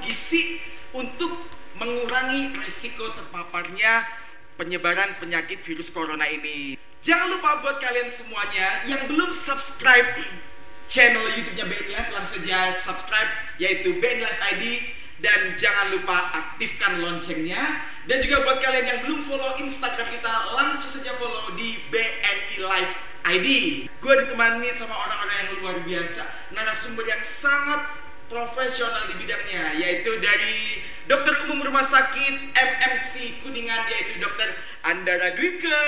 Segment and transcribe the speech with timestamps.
[0.00, 0.62] gizi
[0.96, 1.36] untuk
[1.76, 4.06] mengurangi risiko terpaparnya
[4.56, 6.76] penyebaran penyakit virus corona ini.
[7.02, 10.22] Jangan lupa buat kalian semuanya yang belum subscribe
[10.86, 14.64] channel YouTube-nya BNI Live langsung saja subscribe yaitu BNI Live ID
[15.22, 20.90] dan jangan lupa aktifkan loncengnya dan juga buat kalian yang belum follow Instagram kita langsung
[20.94, 23.48] saja follow di BNI Live ID.
[24.02, 26.22] Gue ditemani sama orang-orang yang luar biasa,
[26.54, 28.01] narasumber yang sangat
[28.32, 34.48] profesional di bidangnya yaitu dari Dokter Umum Rumah Sakit MMC Kuningan yaitu Dokter
[34.88, 35.84] Andara Dwika.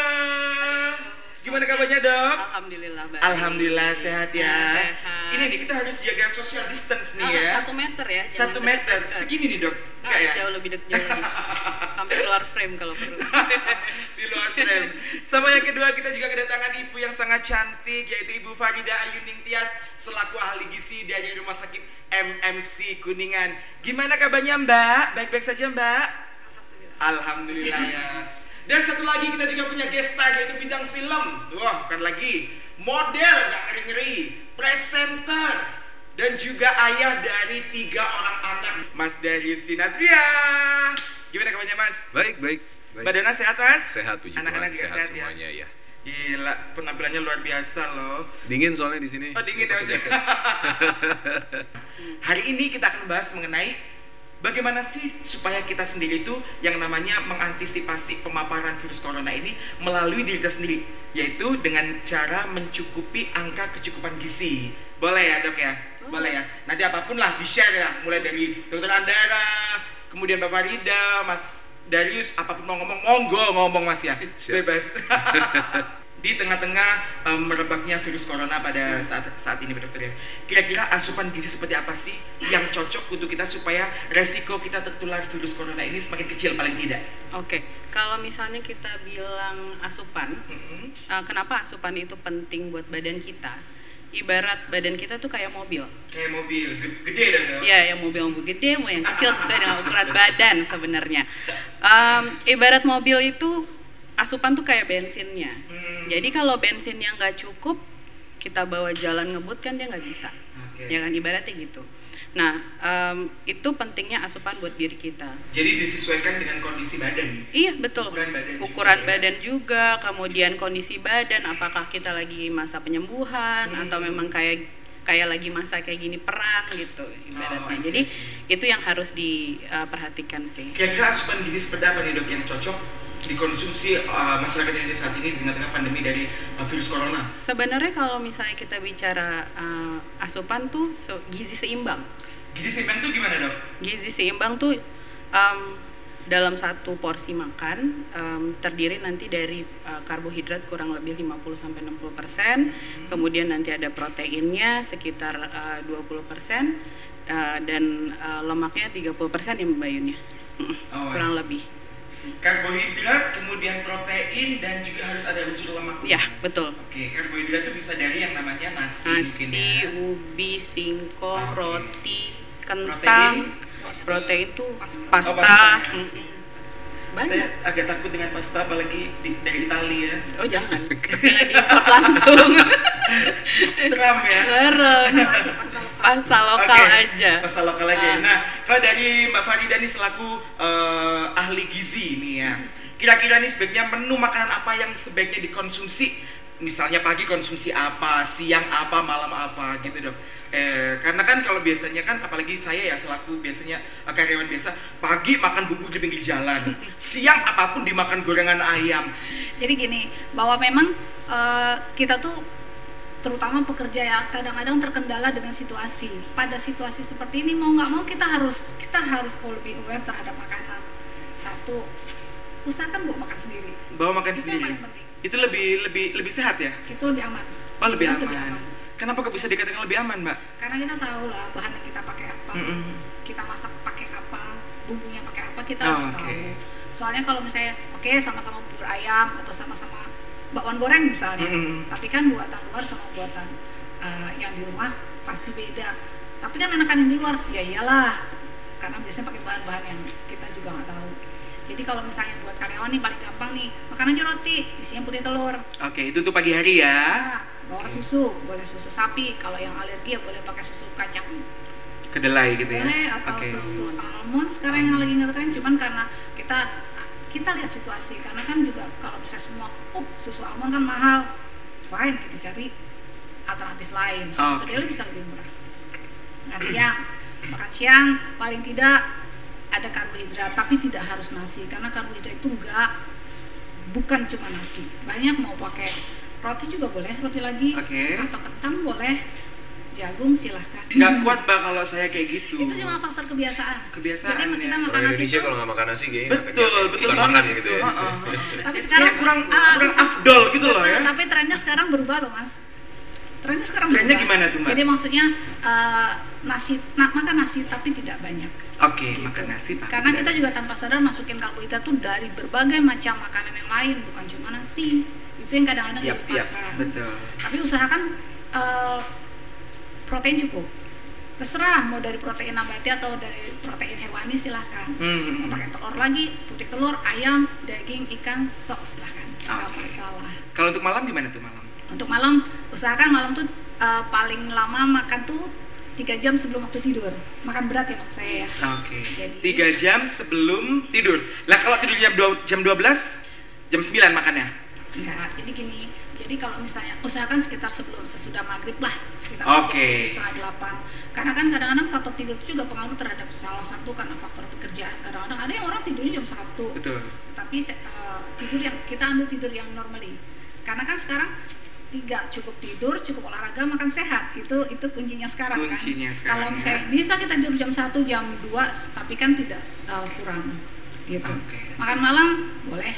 [1.41, 2.37] Gimana kabarnya dok?
[2.53, 3.21] Alhamdulillah baik.
[3.21, 4.45] Alhamdulillah sehat ya.
[4.45, 5.14] Ya, sehat.
[5.35, 7.53] Ini nih kita harus jaga social distance nih Oh, ya.
[7.59, 8.25] Satu meter ya.
[8.31, 8.99] Satu meter.
[9.19, 9.75] Segini nih dok.
[10.07, 10.31] Enggak ya?
[10.39, 11.25] Jauh lebih jauh lebih.
[11.99, 13.19] Sampai keluar frame kalau perlu.
[14.19, 14.89] di luar frame.
[15.27, 19.67] Sama yang kedua kita juga kedatangan ibu yang sangat cantik yaitu Ibu Farida Ayuning Tias
[19.99, 21.83] selaku ahli gizi dari Rumah Sakit
[22.15, 23.59] MMC Kuningan.
[23.83, 25.19] Gimana kabarnya Mbak?
[25.19, 26.07] Baik-baik saja Mbak?
[27.03, 28.09] Alhamdulillah ya.
[28.65, 31.25] Dan satu lagi kita juga punya guest star yaitu bidang film.
[31.61, 32.49] Wah, bukan lagi
[32.81, 34.15] model gak ngeri-ngeri,
[34.57, 35.85] presenter
[36.15, 40.27] dan juga ayah dari tiga orang anak Mas Darius Sinatria.
[41.35, 41.97] Gimana kabarnya Mas?
[42.15, 42.61] Baik, baik.
[42.95, 43.05] baik.
[43.05, 43.85] Badannya sehat Mas?
[43.91, 44.87] Sehat, puji Anak-anak Tuhan.
[44.87, 45.67] Sehat, sehat, semuanya ya.
[46.05, 48.29] Gila, penampilannya luar biasa loh.
[48.45, 49.29] Dingin soalnya di sini.
[49.33, 49.81] Oh dingin ya.
[52.29, 53.94] Hari ini kita akan bahas mengenai
[54.45, 60.45] bagaimana sih supaya kita sendiri itu yang namanya mengantisipasi pemaparan virus corona ini melalui diri
[60.45, 60.85] kita sendiri,
[61.17, 64.77] yaitu dengan cara mencukupi angka kecukupan gizi.
[65.01, 65.73] Boleh ya dok ya?
[66.13, 66.43] Boleh ya.
[66.69, 69.81] Nanti apa pun lah di share ya, mulai dari dokter Andara,
[70.13, 74.21] kemudian Bapak Farida, Mas Darius, apa pun mau ngomong, monggo ngomong Mas ya,
[74.53, 74.85] bebas.
[76.25, 76.91] di tengah-tengah
[77.29, 80.13] em, merebaknya virus corona pada saat saat ini dokter ya.
[80.49, 82.17] Kira-kira asupan gizi seperti apa sih
[82.49, 87.05] yang cocok untuk kita supaya resiko kita tertular virus corona ini semakin kecil paling tidak?
[87.37, 87.61] Oke,
[87.93, 90.97] kalau misalnya kita bilang asupan, Mm-mm.
[90.97, 93.61] eh, kenapa asupan itu penting buat badan kita?
[94.15, 95.83] Ibarat badan kita tuh kayak mobil.
[96.07, 97.61] Kayak mobil ge- gede dah dok.
[97.67, 101.23] Ya, yang mobil mau gede, mau yang kecil sesuai dengan ukuran badan sebenarnya.
[101.83, 103.67] Em, ibarat mobil itu
[104.17, 105.51] asupan tuh kayak bensinnya.
[105.67, 106.07] Hmm.
[106.07, 107.77] Jadi kalau bensinnya nggak cukup,
[108.37, 110.29] kita bawa jalan ngebut kan dia nggak bisa.
[110.71, 110.87] Oke.
[110.87, 111.81] Ya kan ibaratnya gitu.
[112.35, 115.39] Nah, em, itu pentingnya asupan buat diri kita.
[115.51, 117.47] Jadi disesuaikan dengan kondisi badan.
[117.49, 118.11] Iya betul.
[118.11, 119.07] Ukuran badan juga, Ukuran ya.
[119.07, 123.87] badan juga, kemudian kondisi badan, apakah kita lagi masa penyembuhan Hmm.
[123.87, 124.67] atau memang kayak
[125.05, 127.71] kayak lagi masa kayak gini perang gitu ibaratnya.
[127.71, 128.03] Oh, Jadi
[128.47, 130.73] itu yang harus diperhatikan sih.
[130.73, 132.77] Kira-kira asupan gizi seperti apa nih dok yang cocok
[133.29, 137.33] dikonsumsi uh, masyarakat Indonesia saat ini di tengah-tengah pandemi dari uh, virus corona?
[137.41, 142.05] Sebenarnya kalau misalnya kita bicara uh, asupan tuh so- gizi seimbang.
[142.55, 143.55] Gizi seimbang tuh gimana dok?
[143.83, 144.79] Gizi seimbang tuh
[145.35, 145.61] um,
[146.25, 152.17] dalam satu porsi makan um, terdiri nanti dari uh, karbohidrat kurang lebih 50 sampai 60
[152.17, 152.57] persen,
[153.13, 156.81] kemudian nanti ada proteinnya sekitar uh, 20 persen
[157.29, 159.91] uh, dan uh, lemaknya 30 persen ya Mbak
[160.95, 161.84] Oh, kurang lebih.
[162.39, 166.05] Karbohidrat, kemudian protein dan juga harus ada unsur lemak.
[166.05, 166.77] Ya betul.
[166.77, 169.89] Oke, karbohidrat itu bisa dari yang namanya nasi, mungkin Nasi, ya.
[169.91, 171.57] ubi, singkong, Oke.
[171.57, 172.21] roti,
[172.63, 173.35] kentang,
[173.81, 174.03] Protein?
[174.05, 174.79] protein tuh Oh,
[175.11, 175.41] pasta.
[175.41, 175.93] pasta.
[175.93, 176.09] Mm-mm.
[176.13, 176.44] Saya
[177.15, 177.49] Banyak.
[177.63, 180.17] agak takut dengan pasta apalagi di- dari Italia ya.
[180.37, 180.81] Oh jangan,
[181.55, 182.51] jangan langsung.
[183.91, 184.41] Seram ya.
[184.45, 185.15] Serem.
[186.05, 187.33] Pasta lokal Oke, aja.
[187.41, 188.09] Pasta lokal aja.
[188.13, 188.17] Ah.
[188.21, 188.39] Nah,
[188.69, 190.29] kalau dari Mbak Farida nih selaku
[190.61, 192.53] eh, ahli gizi nih ya.
[193.01, 196.13] Kira-kira nih sebaiknya menu makanan apa yang sebaiknya dikonsumsi?
[196.65, 200.17] Misalnya pagi konsumsi apa, siang apa, malam apa gitu dok.
[200.49, 205.37] Eh, karena kan kalau biasanya kan apalagi saya ya selaku biasanya eh, karyawan biasa pagi
[205.37, 206.73] makan bubur di pinggir jalan,
[207.13, 209.13] siang apa pun dimakan gorengan ayam.
[209.61, 210.97] Jadi gini, bahwa memang
[211.29, 212.41] eh, kita tuh
[213.21, 216.09] terutama pekerja ya kadang-kadang terkendala dengan situasi.
[216.33, 220.81] Pada situasi seperti ini mau nggak mau kita harus kita harus lebih aware terhadap makanan.
[221.37, 221.85] Satu,
[222.65, 223.73] usahakan bawa makan sendiri.
[224.01, 224.65] Bawa makan Itu yang sendiri.
[224.65, 225.14] paling penting.
[225.25, 226.69] Itu lebih lebih lebih sehat ya?
[226.85, 227.45] Itu lebih aman.
[227.81, 228.61] Oh lebih Jelas aman.
[228.95, 230.39] Kenapa kok bisa dikatakan lebih aman, Mbak?
[230.61, 232.95] Karena kita tahu lah bahan yang kita pakai apa, Mm-mm.
[233.27, 234.55] kita masak pakai apa,
[234.87, 236.55] bumbunya pakai apa kita Oh, tahu.
[236.95, 240.07] Soalnya kalau misalnya oke sama-sama bubur ayam atau sama-sama
[240.55, 241.91] bakwan goreng misalnya, Mm-mm.
[241.91, 243.49] tapi kan buatan luar sama buatan
[243.99, 244.95] uh, yang di rumah
[245.27, 245.91] pasti beda.
[246.39, 248.23] Tapi kan enakan yang di luar, ya iyalah,
[248.79, 250.01] karena biasanya pakai bahan-bahan yang
[250.31, 251.09] kita juga nggak tahu.
[251.65, 255.57] Jadi kalau misalnya buat karyawan nih paling gampang nih makan aja roti isinya putih telur.
[255.81, 257.01] Oke, itu untuk pagi hari ya.
[257.17, 257.41] Nah,
[257.73, 259.41] bawa susu, boleh susu sapi.
[259.41, 261.25] Kalau yang alergi ya boleh pakai susu kacang
[262.15, 262.87] Kedelai gitu ya.
[262.87, 263.47] boleh atau Oke.
[263.59, 266.07] susu almond sekarang yang lagi ngetren cuman karena
[266.39, 266.87] kita
[267.35, 269.67] kita lihat situasi karena kan juga kalau bisa semua
[269.99, 271.19] oh susu almond kan mahal
[271.91, 272.71] fine kita cari
[273.51, 274.63] alternatif lain susu Oke.
[274.63, 275.49] kedelai bisa lebih murah
[276.47, 276.97] makan siang
[277.51, 278.07] makan siang
[278.39, 279.24] paling tidak
[279.75, 282.91] ada karbohidrat tapi tidak harus nasi karena karbohidrat itu enggak
[283.91, 285.91] bukan cuma nasi banyak mau pakai
[286.41, 288.17] roti juga boleh roti lagi Oke.
[288.17, 289.17] atau kentang boleh
[289.95, 292.59] jagung silahkan Nggak kuat mbak kalau saya kayak gitu.
[292.59, 293.95] itu cuma faktor kebiasaan.
[293.95, 294.83] Kebiasaan, Jadi kita ya.
[294.83, 296.91] makan Kalau nasi Indonesia itu, kalau nggak makan nasi kayaknya nggak Betul, kenyang.
[296.91, 297.81] betul banget makan gitu ya.
[297.85, 298.13] Heeh.
[298.59, 300.99] tapi Ya, sekarang kurang ah, kurang afdol gitu loh betul, ya.
[301.07, 302.51] Tapi trennya sekarang berubah loh mas.
[303.45, 304.25] Trennya sekarang Trennya berubah.
[304.25, 304.69] gimana tuh, Mbak?
[304.73, 305.25] Jadi maksudnya
[305.61, 306.11] eh,
[306.43, 308.49] nasi, na- makan nasi tapi tidak banyak.
[308.81, 309.21] Oke, Gitu.
[309.23, 313.21] makan nasi tapi Karena tidak kita juga tanpa sadar masukin karbohidrat tuh dari berbagai macam
[313.21, 315.05] makanan yang lain, bukan cuma nasi.
[315.37, 316.73] Itu yang kadang-kadang yap, dilupakan.
[316.81, 317.13] betul.
[317.37, 318.03] Tapi usahakan
[318.51, 319.01] eh,
[320.05, 320.65] protein cukup.
[321.35, 324.87] Terserah mau dari protein nabati atau dari protein hewani silahkan.
[324.95, 325.43] Hmm.
[325.43, 329.27] Mau pakai telur lagi, putih telur, ayam, daging, ikan, sok silahkan.
[329.43, 329.83] Nggak Oke.
[329.83, 330.31] masalah.
[330.55, 331.67] Kalau untuk malam gimana tuh malam?
[331.95, 332.43] Untuk malam,
[332.75, 333.47] usahakan malam tuh
[333.79, 335.47] eh, paling lama makan tuh
[335.95, 337.15] tiga jam sebelum waktu tidur.
[337.47, 338.49] Makan berat ya maksud saya ya.
[338.83, 338.99] Oke.
[339.15, 341.23] Jadi- Tiga jam sebelum tidur.
[341.47, 343.15] Lah kalau tidur jam dua jam 12
[343.71, 344.47] jam 9 makannya.
[344.95, 345.91] Enggak, jadi gini.
[346.15, 350.07] Jadi kalau misalnya usahakan sekitar sebelum sesudah maghrib lah, sekitar Oke.
[350.07, 350.75] jam setengah delapan.
[351.11, 354.95] Karena kan kadang-kadang faktor tidur itu juga pengaruh terhadap salah satu karena faktor pekerjaan.
[355.03, 356.75] Kadang-kadang ada yang orang tidurnya jam satu.
[356.75, 357.03] Betul.
[357.39, 360.15] Tapi eh, tidur yang kita ambil tidur yang normally.
[360.63, 361.31] Karena kan sekarang
[361.95, 364.35] tiga cukup tidur, cukup olahraga, makan sehat.
[364.35, 366.19] Itu itu kuncinya sekarang Kuncinya kan.
[366.19, 366.55] sekarang, Kalau ya.
[366.59, 368.51] misalnya bisa kita tidur jam 1, jam 2,
[368.99, 370.59] tapi kan tidak eh, kurang
[371.07, 371.31] gitu.
[371.31, 371.59] Oke.
[371.79, 372.29] Makan malam
[372.67, 372.97] boleh eh,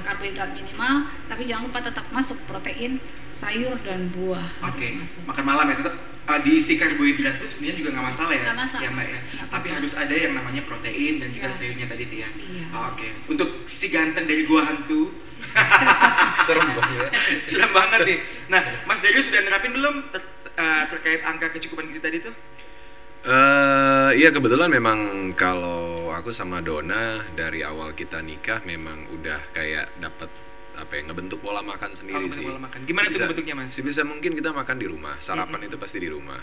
[0.00, 0.94] karbohidrat minimal,
[1.26, 2.98] tapi jangan lupa tetap masuk protein,
[3.30, 4.96] sayur dan buah harus Oke.
[4.96, 5.22] masuk.
[5.26, 5.94] Makan malam ya tetap
[6.24, 8.42] uh, diisi karbohidrat itu sebenarnya juga nggak masalah ya.
[8.42, 8.82] Nggak masalah.
[8.82, 9.20] Ya, Mbak ya.
[9.20, 11.54] Nggak Tapi harus ada yang namanya protein dan juga Iya.
[11.54, 12.28] sayurnya tadi tuh ya.
[12.32, 12.66] Iya.
[12.90, 13.08] Oke.
[13.28, 15.12] Untuk si ganteng dari gua hantu
[16.46, 17.10] Serem banget.
[17.46, 18.18] Serem banget nih.
[18.48, 20.24] Nah, Mas Darius sudah nerapin belum ter-
[20.56, 22.32] uh, terkait angka kecukupan gizi tadi tuh?
[23.24, 24.98] Eh, iya kebetulan memang
[25.32, 30.28] kalau aku sama Dona dari awal kita nikah memang udah kayak dapat
[30.76, 32.44] apa ya ngebentuk pola makan sendiri bentuk sih.
[32.44, 32.78] pola makan.
[32.84, 33.68] Gimana tuh Sebisa- bentuknya, Mas?
[33.72, 35.16] Sebisa mungkin kita makan di rumah.
[35.24, 36.36] Sarapan itu pasti di rumah.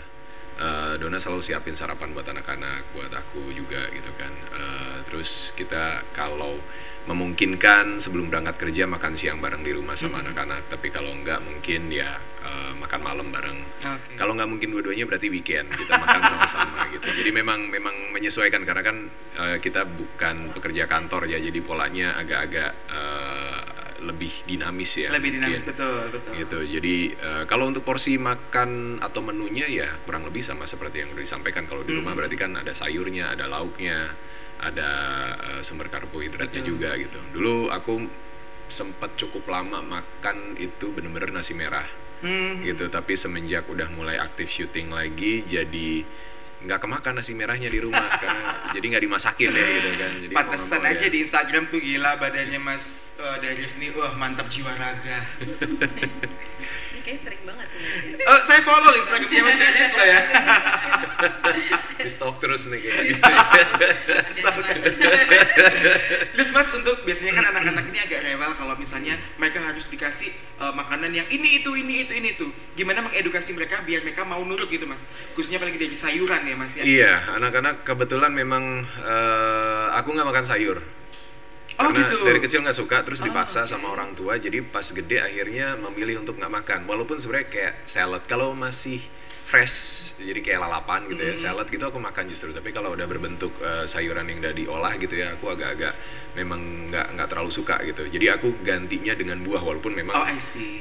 [0.52, 4.32] Eh, Dona selalu siapin sarapan buat anak-anak, buat aku juga gitu kan.
[4.52, 6.60] Eh, terus kita kalau
[7.02, 10.70] memungkinkan sebelum berangkat kerja makan siang bareng di rumah sama anak-anak.
[10.70, 12.14] Tapi kalau enggak mungkin ya
[12.44, 13.58] eh, makan malam bareng.
[13.80, 14.14] Oke.
[14.14, 17.08] Kalau nggak mungkin dua-duanya berarti weekend kita makan sama-sama gitu.
[17.10, 18.96] Jadi memang memang menyesuaikan karena kan
[19.34, 23.41] eh, kita bukan pekerja kantor ya, jadi polanya agak-agak eh,
[24.02, 25.08] lebih dinamis ya.
[25.08, 25.70] Lebih dinamis mungkin.
[25.72, 26.32] betul, betul.
[26.36, 26.58] Gitu.
[26.74, 31.22] Jadi eh, kalau untuk porsi makan atau menunya ya kurang lebih sama seperti yang udah
[31.22, 31.64] disampaikan.
[31.64, 32.18] Kalau di rumah Hmm.
[32.18, 34.12] berarti kan ada sayurnya, ada lauknya,
[34.58, 34.90] ada
[35.34, 36.72] eh, sumber karbohidratnya Betul.
[36.74, 37.18] juga gitu.
[37.32, 37.94] Dulu aku
[38.66, 41.84] sempat cukup lama makan itu bener-bener nasi merah
[42.22, 42.62] Hmm.
[42.62, 46.06] gitu tapi semenjak udah mulai aktif syuting lagi jadi
[46.62, 50.80] nggak kemakan nasi merahnya di rumah karena jadi nggak dimasakin deh gitu kan jadi Pantesan
[50.82, 51.10] mau aja ya.
[51.10, 55.18] di Instagram tuh gila badannya Mas uh, Darius nih, wah mantap jiwa raga.
[57.02, 58.14] Kayak sering banget nih.
[58.14, 60.20] Eh, saya follow Instagramnya Mas Darius loh ya.
[62.02, 63.22] di stalk terus nih kayak gitu
[66.34, 70.74] Terus Mas untuk biasanya kan anak-anak ini agak rewel kalau misalnya mereka harus dikasih uh,
[70.74, 72.46] makanan yang ini itu ini itu ini itu.
[72.74, 75.02] Gimana mengedukasi mereka biar mereka mau nurut gitu Mas?
[75.34, 76.82] Khususnya apalagi dari sayuran ya Mas ya.
[76.82, 80.78] iya anak-anak kebetulan memang eh, aku nggak makan sayur
[81.74, 82.16] Oh karena gitu.
[82.22, 83.70] dari kecil nggak suka terus Oh, dipaksa oke.
[83.70, 88.22] sama orang tua jadi pas gede akhirnya memilih untuk nggak makan walaupun sebenarnya kayak salad
[88.24, 89.00] kalau masih
[89.52, 89.76] fresh
[90.16, 91.42] jadi kayak lalapan gitu ya Mhm.
[91.42, 95.12] salad gitu aku makan justru tapi kalau udah berbentuk eh, sayuran yang udah diolah gitu
[95.12, 95.92] ya aku agak-agak
[96.32, 100.24] memang nggak nggak terlalu suka gitu jadi aku gantinya dengan buah walaupun memang Oh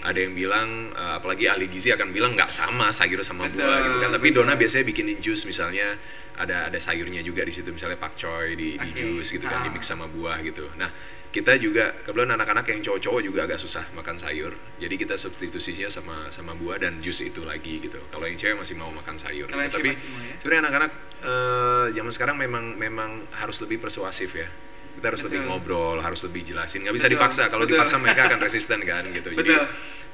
[0.02, 3.78] ada yang bilang eh, apalagi ahli gizi akan bilang nggak sama sayur sama Betul, buah
[3.84, 4.48] gitu kan tapi betul.
[4.48, 6.00] Dona biasanya bikinin jus misalnya
[6.32, 9.02] ada ada sayurnya juga di situ misalnya pakcoy di, di Oke.
[9.20, 9.64] jus gitu kan Ah.
[9.64, 10.88] di mix sama buah gitu nah
[11.32, 16.28] kita juga kebetulan anak-anak yang cowok-cowok juga agak susah makan sayur jadi kita substitusinya sama
[16.30, 19.56] sama buah dan jus itu lagi gitu kalau yang cewek masih mau makan sayur gitu.
[19.56, 20.38] tapi ya?
[20.44, 20.92] sebenarnya anak-anak
[21.24, 24.52] eh, zaman sekarang memang memang harus lebih persuasif ya
[24.92, 25.50] kita harus lebih Betul.
[25.56, 27.80] ngobrol harus lebih jelasin nggak bisa Betul, dipaksa kalau betul.
[27.80, 29.66] dipaksa mereka akan resisten kan gitu jadi Betul.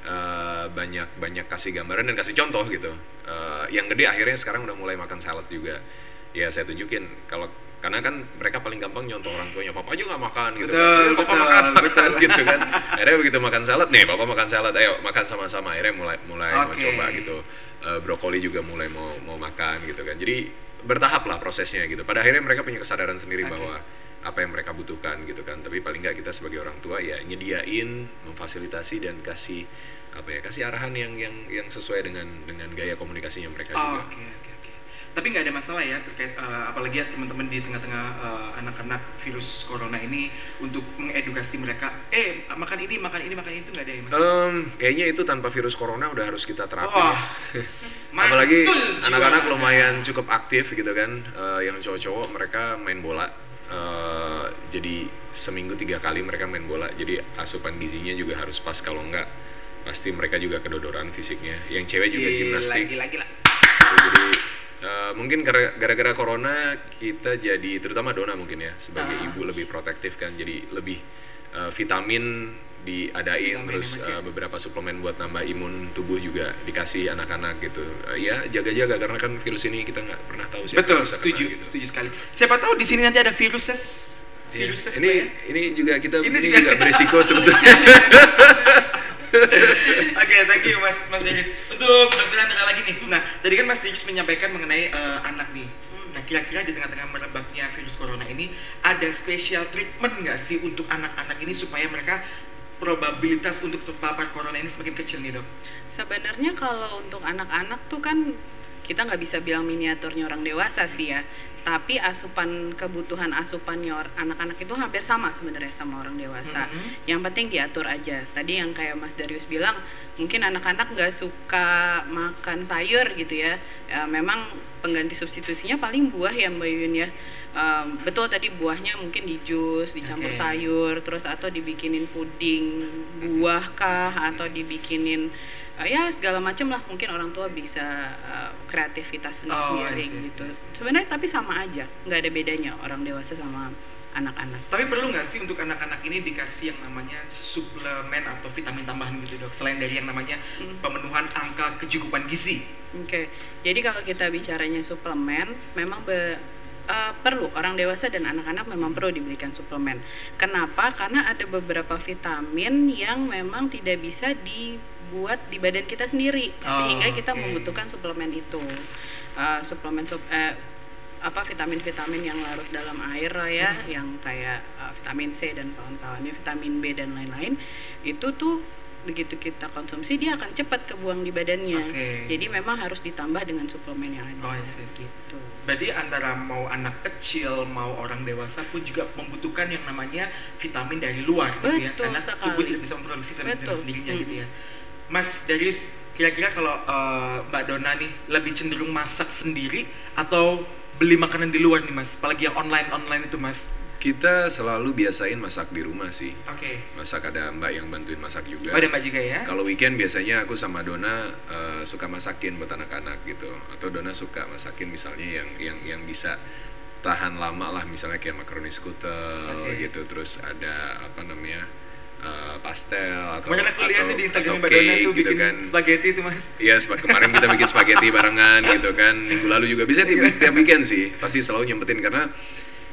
[0.06, 2.94] eh, banyak banyak kasih gambaran dan kasih contoh gitu
[3.28, 5.84] Eh, yang gede akhirnya sekarang udah mulai makan salad juga
[6.32, 10.18] ya saya tunjukin kalau karena kan mereka paling gampang nyontoh orang tuanya papa aja nggak
[10.20, 11.78] makan gitu Betul, kan "Eh, papa betul, makan makan
[12.10, 12.20] betul.
[12.20, 12.60] gitu kan
[12.92, 16.68] akhirnya begitu makan salad nih papa makan salad ayo makan sama-sama akhirnya mulai mulai mau
[16.68, 16.80] Oke.
[16.80, 17.38] coba gitu
[17.78, 22.20] Eh, brokoli juga mulai mau mau makan gitu kan jadi bertahap lah prosesnya gitu pada
[22.20, 23.54] akhirnya mereka punya kesadaran sendiri Oke.
[23.54, 23.78] bahwa
[24.18, 27.86] apa yang mereka butuhkan gitu kan tapi paling nggak kita sebagai orang tua ya nyediain
[28.26, 29.62] memfasilitasi dan kasih
[30.10, 34.02] apa ya kasih arahan yang yang yang sesuai dengan dengan gaya komunikasinya mereka Oh, juga
[34.04, 34.47] oke oke.
[35.18, 39.66] Tapi nggak ada masalah ya terkait eh, apalagi ya teman-teman di tengah-tengah eh, anak-anak virus
[39.66, 40.30] corona ini
[40.62, 41.90] untuk mengedukasi mereka.
[42.14, 44.12] Eh makan ini makan ini makan itu nggak ada ya mas?
[44.14, 47.18] Em, kayaknya itu tanpa virus corona udah harus kita terapin Wah,
[47.58, 47.62] ya.
[48.14, 48.70] apalagi
[49.10, 53.26] anak-anak lumayan cukup aktif gitu kan Eh, yang cowok-cowok mereka main bola
[53.68, 59.04] Eh, jadi seminggu tiga kali mereka main bola jadi asupan gizinya juga harus pas kalau
[59.04, 59.28] enggak
[59.84, 63.26] pasti mereka juga kedodoran fisiknya yang cewek juga Gila, gimnastik Gila gila.
[64.08, 64.24] jadi
[64.80, 66.54] eh, mungkin gara- gara-gara corona
[66.92, 69.26] kita jadi terutama Dona mungkin ya sebagai Ah.
[69.26, 70.98] ibu lebih protektif kan jadi lebih
[71.50, 77.58] eh, vitamin diadain Vitamin terus eh, beberapa suplemen buat nambah imun tubuh juga dikasih anak-anak
[77.60, 81.08] gitu Eh, ya jaga-jaga karena kan virus ini kita nggak pernah tahu siapa Betul, bisa
[81.08, 81.62] kena setuju, gitu.
[81.64, 82.08] setuju sekali.
[82.30, 84.14] Siapa tahu di sini nanti ada viruses,
[84.48, 84.70] Iya.
[84.70, 85.24] viruses ini ya.
[85.48, 87.74] ini juga kita Ini ini, juga- juga beresiko sebetulnya
[90.22, 91.48] Oke, thank you Mas Mas Denis.
[91.68, 92.96] Untuk dokter Andra lagi nih.
[93.08, 95.68] Nah, tadi kan Mas Denis menyampaikan mengenai eh, anak nih.
[96.16, 101.36] Nah, kira-kira di tengah-tengah merebaknya virus corona ini ada special treatment nggak sih untuk anak-anak
[101.44, 102.24] ini supaya mereka
[102.80, 105.46] probabilitas untuk terpapar corona ini semakin kecil nih dok?
[105.92, 108.32] Sebenarnya kalau untuk anak-anak tuh kan
[108.88, 111.20] kita nggak bisa bilang miniaturnya orang dewasa sih ya.
[111.68, 116.64] Tapi asupan kebutuhan asupannya or- anak-anak itu hampir sama sebenarnya sama orang dewasa.
[116.64, 117.04] Mhm.
[117.04, 118.24] Yang penting diatur aja.
[118.32, 119.76] Tadi yang kayak Mas Darius bilang,
[120.16, 123.60] mungkin anak-anak nggak suka makan sayur gitu ya.
[123.84, 124.48] Ya, memang
[124.80, 127.08] pengganti substitusinya paling buah ya Mbak Yun ya.
[127.52, 130.40] Em, betul tadi buahnya mungkin di jus, dicampur Oke.
[130.40, 132.86] sayur, terus atau dibikinin puding
[133.20, 135.32] buah kah, atau dibikinin
[135.78, 136.80] eh, ya segala macam lah.
[136.84, 137.82] Mungkin orang tua bisa
[138.12, 140.44] eh, kreativitas sendiri, Oh, gitu.
[140.74, 143.70] Sebenarnya tapi sama aja, nggak ada bedanya orang dewasa sama
[144.08, 144.58] anak-anak.
[144.66, 149.38] Tapi perlu nggak sih untuk anak-anak ini dikasih yang namanya suplemen atau vitamin tambahan gitu
[149.38, 149.52] dok?
[149.52, 150.80] Selain dari yang namanya Hmm.
[150.80, 152.64] pemenuhan angka kecukupan gizi.
[152.96, 153.28] Oke,
[153.60, 156.40] jadi kalau kita bicaranya suplemen, memang be-
[156.88, 160.00] eh, perlu orang dewasa dan anak-anak memang perlu diberikan suplemen.
[160.34, 160.88] Kenapa?
[160.90, 164.32] Karena ada beberapa vitamin yang memang tidak bisa
[165.08, 167.40] dibuat di badan kita sendiri, Oh, sehingga kita oke.
[167.40, 168.60] membutuhkan suplemen itu.
[169.34, 170.52] Eh, suplemen sup- eh,
[171.18, 173.88] apa vitamin-vitamin yang larut dalam air lah ya, Hmm.
[173.88, 177.56] yang kayak eh, vitamin C dan kawan-kawannya, vitamin B dan lain-lain,
[178.04, 178.60] itu tuh
[179.00, 181.80] begitu kita konsumsi dia akan cepat kebuang di badannya.
[181.80, 182.08] Oke.
[182.28, 184.60] Jadi memang harus ditambah dengan suplemen yang Oh, ada.
[184.62, 185.06] See, I see.
[185.06, 185.38] Gitu.
[185.64, 191.22] Berarti antara mau anak kecil mau orang dewasa pun juga membutuhkan yang namanya vitamin dari
[191.22, 191.88] luar gitu ya.
[191.88, 192.42] Betul Karena sekali.
[192.44, 193.76] tubuh tidak bisa memproduksi vitamin Betul.
[193.80, 194.20] sendirinya Mm.
[194.20, 194.46] gitu ya.
[195.08, 200.60] Mas Darius, kira-kira kalau eh, Mbak Dona nih lebih cenderung masak sendiri atau
[200.98, 202.18] beli makanan di luar nih Mas?
[202.18, 203.68] Apalagi yang online-online itu Mas.
[203.98, 206.86] kita selalu biasain masak di rumah sih Oke.
[206.94, 209.42] masak ada mbak yang bantuin masak juga Oh, ada Mbak juga ya?
[209.42, 214.46] Kalau weekend biasanya aku sama Dona eh, suka masakin buat anak-anak gitu, atau Dona suka
[214.46, 216.38] masakin misalnya yang yang yang bisa
[217.02, 219.82] tahan lama lah, misalnya kayak makaroni skutel Oke.
[219.82, 221.66] gitu, terus ada apa namanya
[222.18, 225.54] eh, pastel atau Kemarin aku lihat atau- di Instagram Mbak Dona tuh gitu bikin kan.
[225.60, 226.42] spaghetti tuh Mas.
[226.56, 229.14] Iya, kemarin kita bikin spaghetti barengan gitu kan.
[229.16, 231.14] Minggu lalu juga bisa tiap, tiap weekend sih.
[231.14, 232.26] Pasti selalu nyempetin karena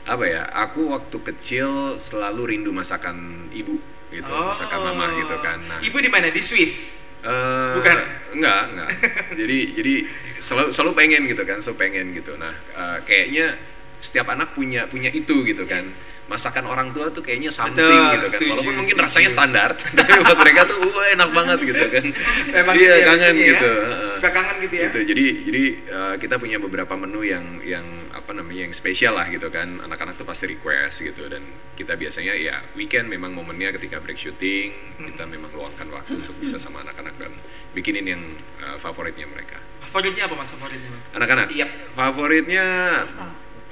[0.04, 0.42] apa ya?
[0.62, 3.18] Aku waktu kecil selalu rindu masakan
[3.52, 5.58] ibu gitu, masakan mama gitu kan.
[5.60, 5.84] Nah, Oh.
[5.84, 6.30] Ibu di mana?
[6.30, 7.02] Di Swiss.
[7.20, 7.98] Eh, Bukan?
[8.32, 8.90] Enggak, enggak.
[9.34, 9.94] jadi jadi
[10.38, 12.38] selalu selalu pengen gitu kan, selalu pengen gitu.
[12.38, 13.58] Nah, eh, kayaknya
[14.06, 15.90] setiap anak punya punya itu gitu kan.
[16.26, 18.32] Masakan orang tua tuh kayaknya something Betul, gitu kan.
[18.34, 19.06] setuju, Walaupun mungkin setuju.
[19.06, 22.06] rasanya standar, tapi buat mereka tuh wah enak banget gitu kan.
[22.58, 23.46] Memang iya, gitu ya kangen ya?
[23.54, 23.70] gitu.
[23.70, 24.10] heeh.
[24.18, 24.84] Suka kangen gitu ya?
[24.90, 25.00] Gitu.
[25.06, 29.54] Jadi jadi eh, kita punya beberapa menu yang yang apa namanya yang spesial lah gitu
[29.54, 29.78] kan.
[29.86, 31.46] Anak-anak tuh pasti request gitu dan
[31.78, 35.14] kita biasanya ya weekend memang momennya ketika break shooting, Hmm.
[35.14, 37.38] kita memang luangkan waktu untuk bisa sama anak-anak dan
[37.72, 38.24] bikinin yang
[38.66, 39.62] eh, favoritnya mereka.
[39.86, 40.50] Favoritnya apa Mas?
[40.50, 41.06] Favoritnya Mas?
[41.14, 41.48] Anak-anak.
[41.54, 41.70] Iya.
[41.94, 42.66] Favoritnya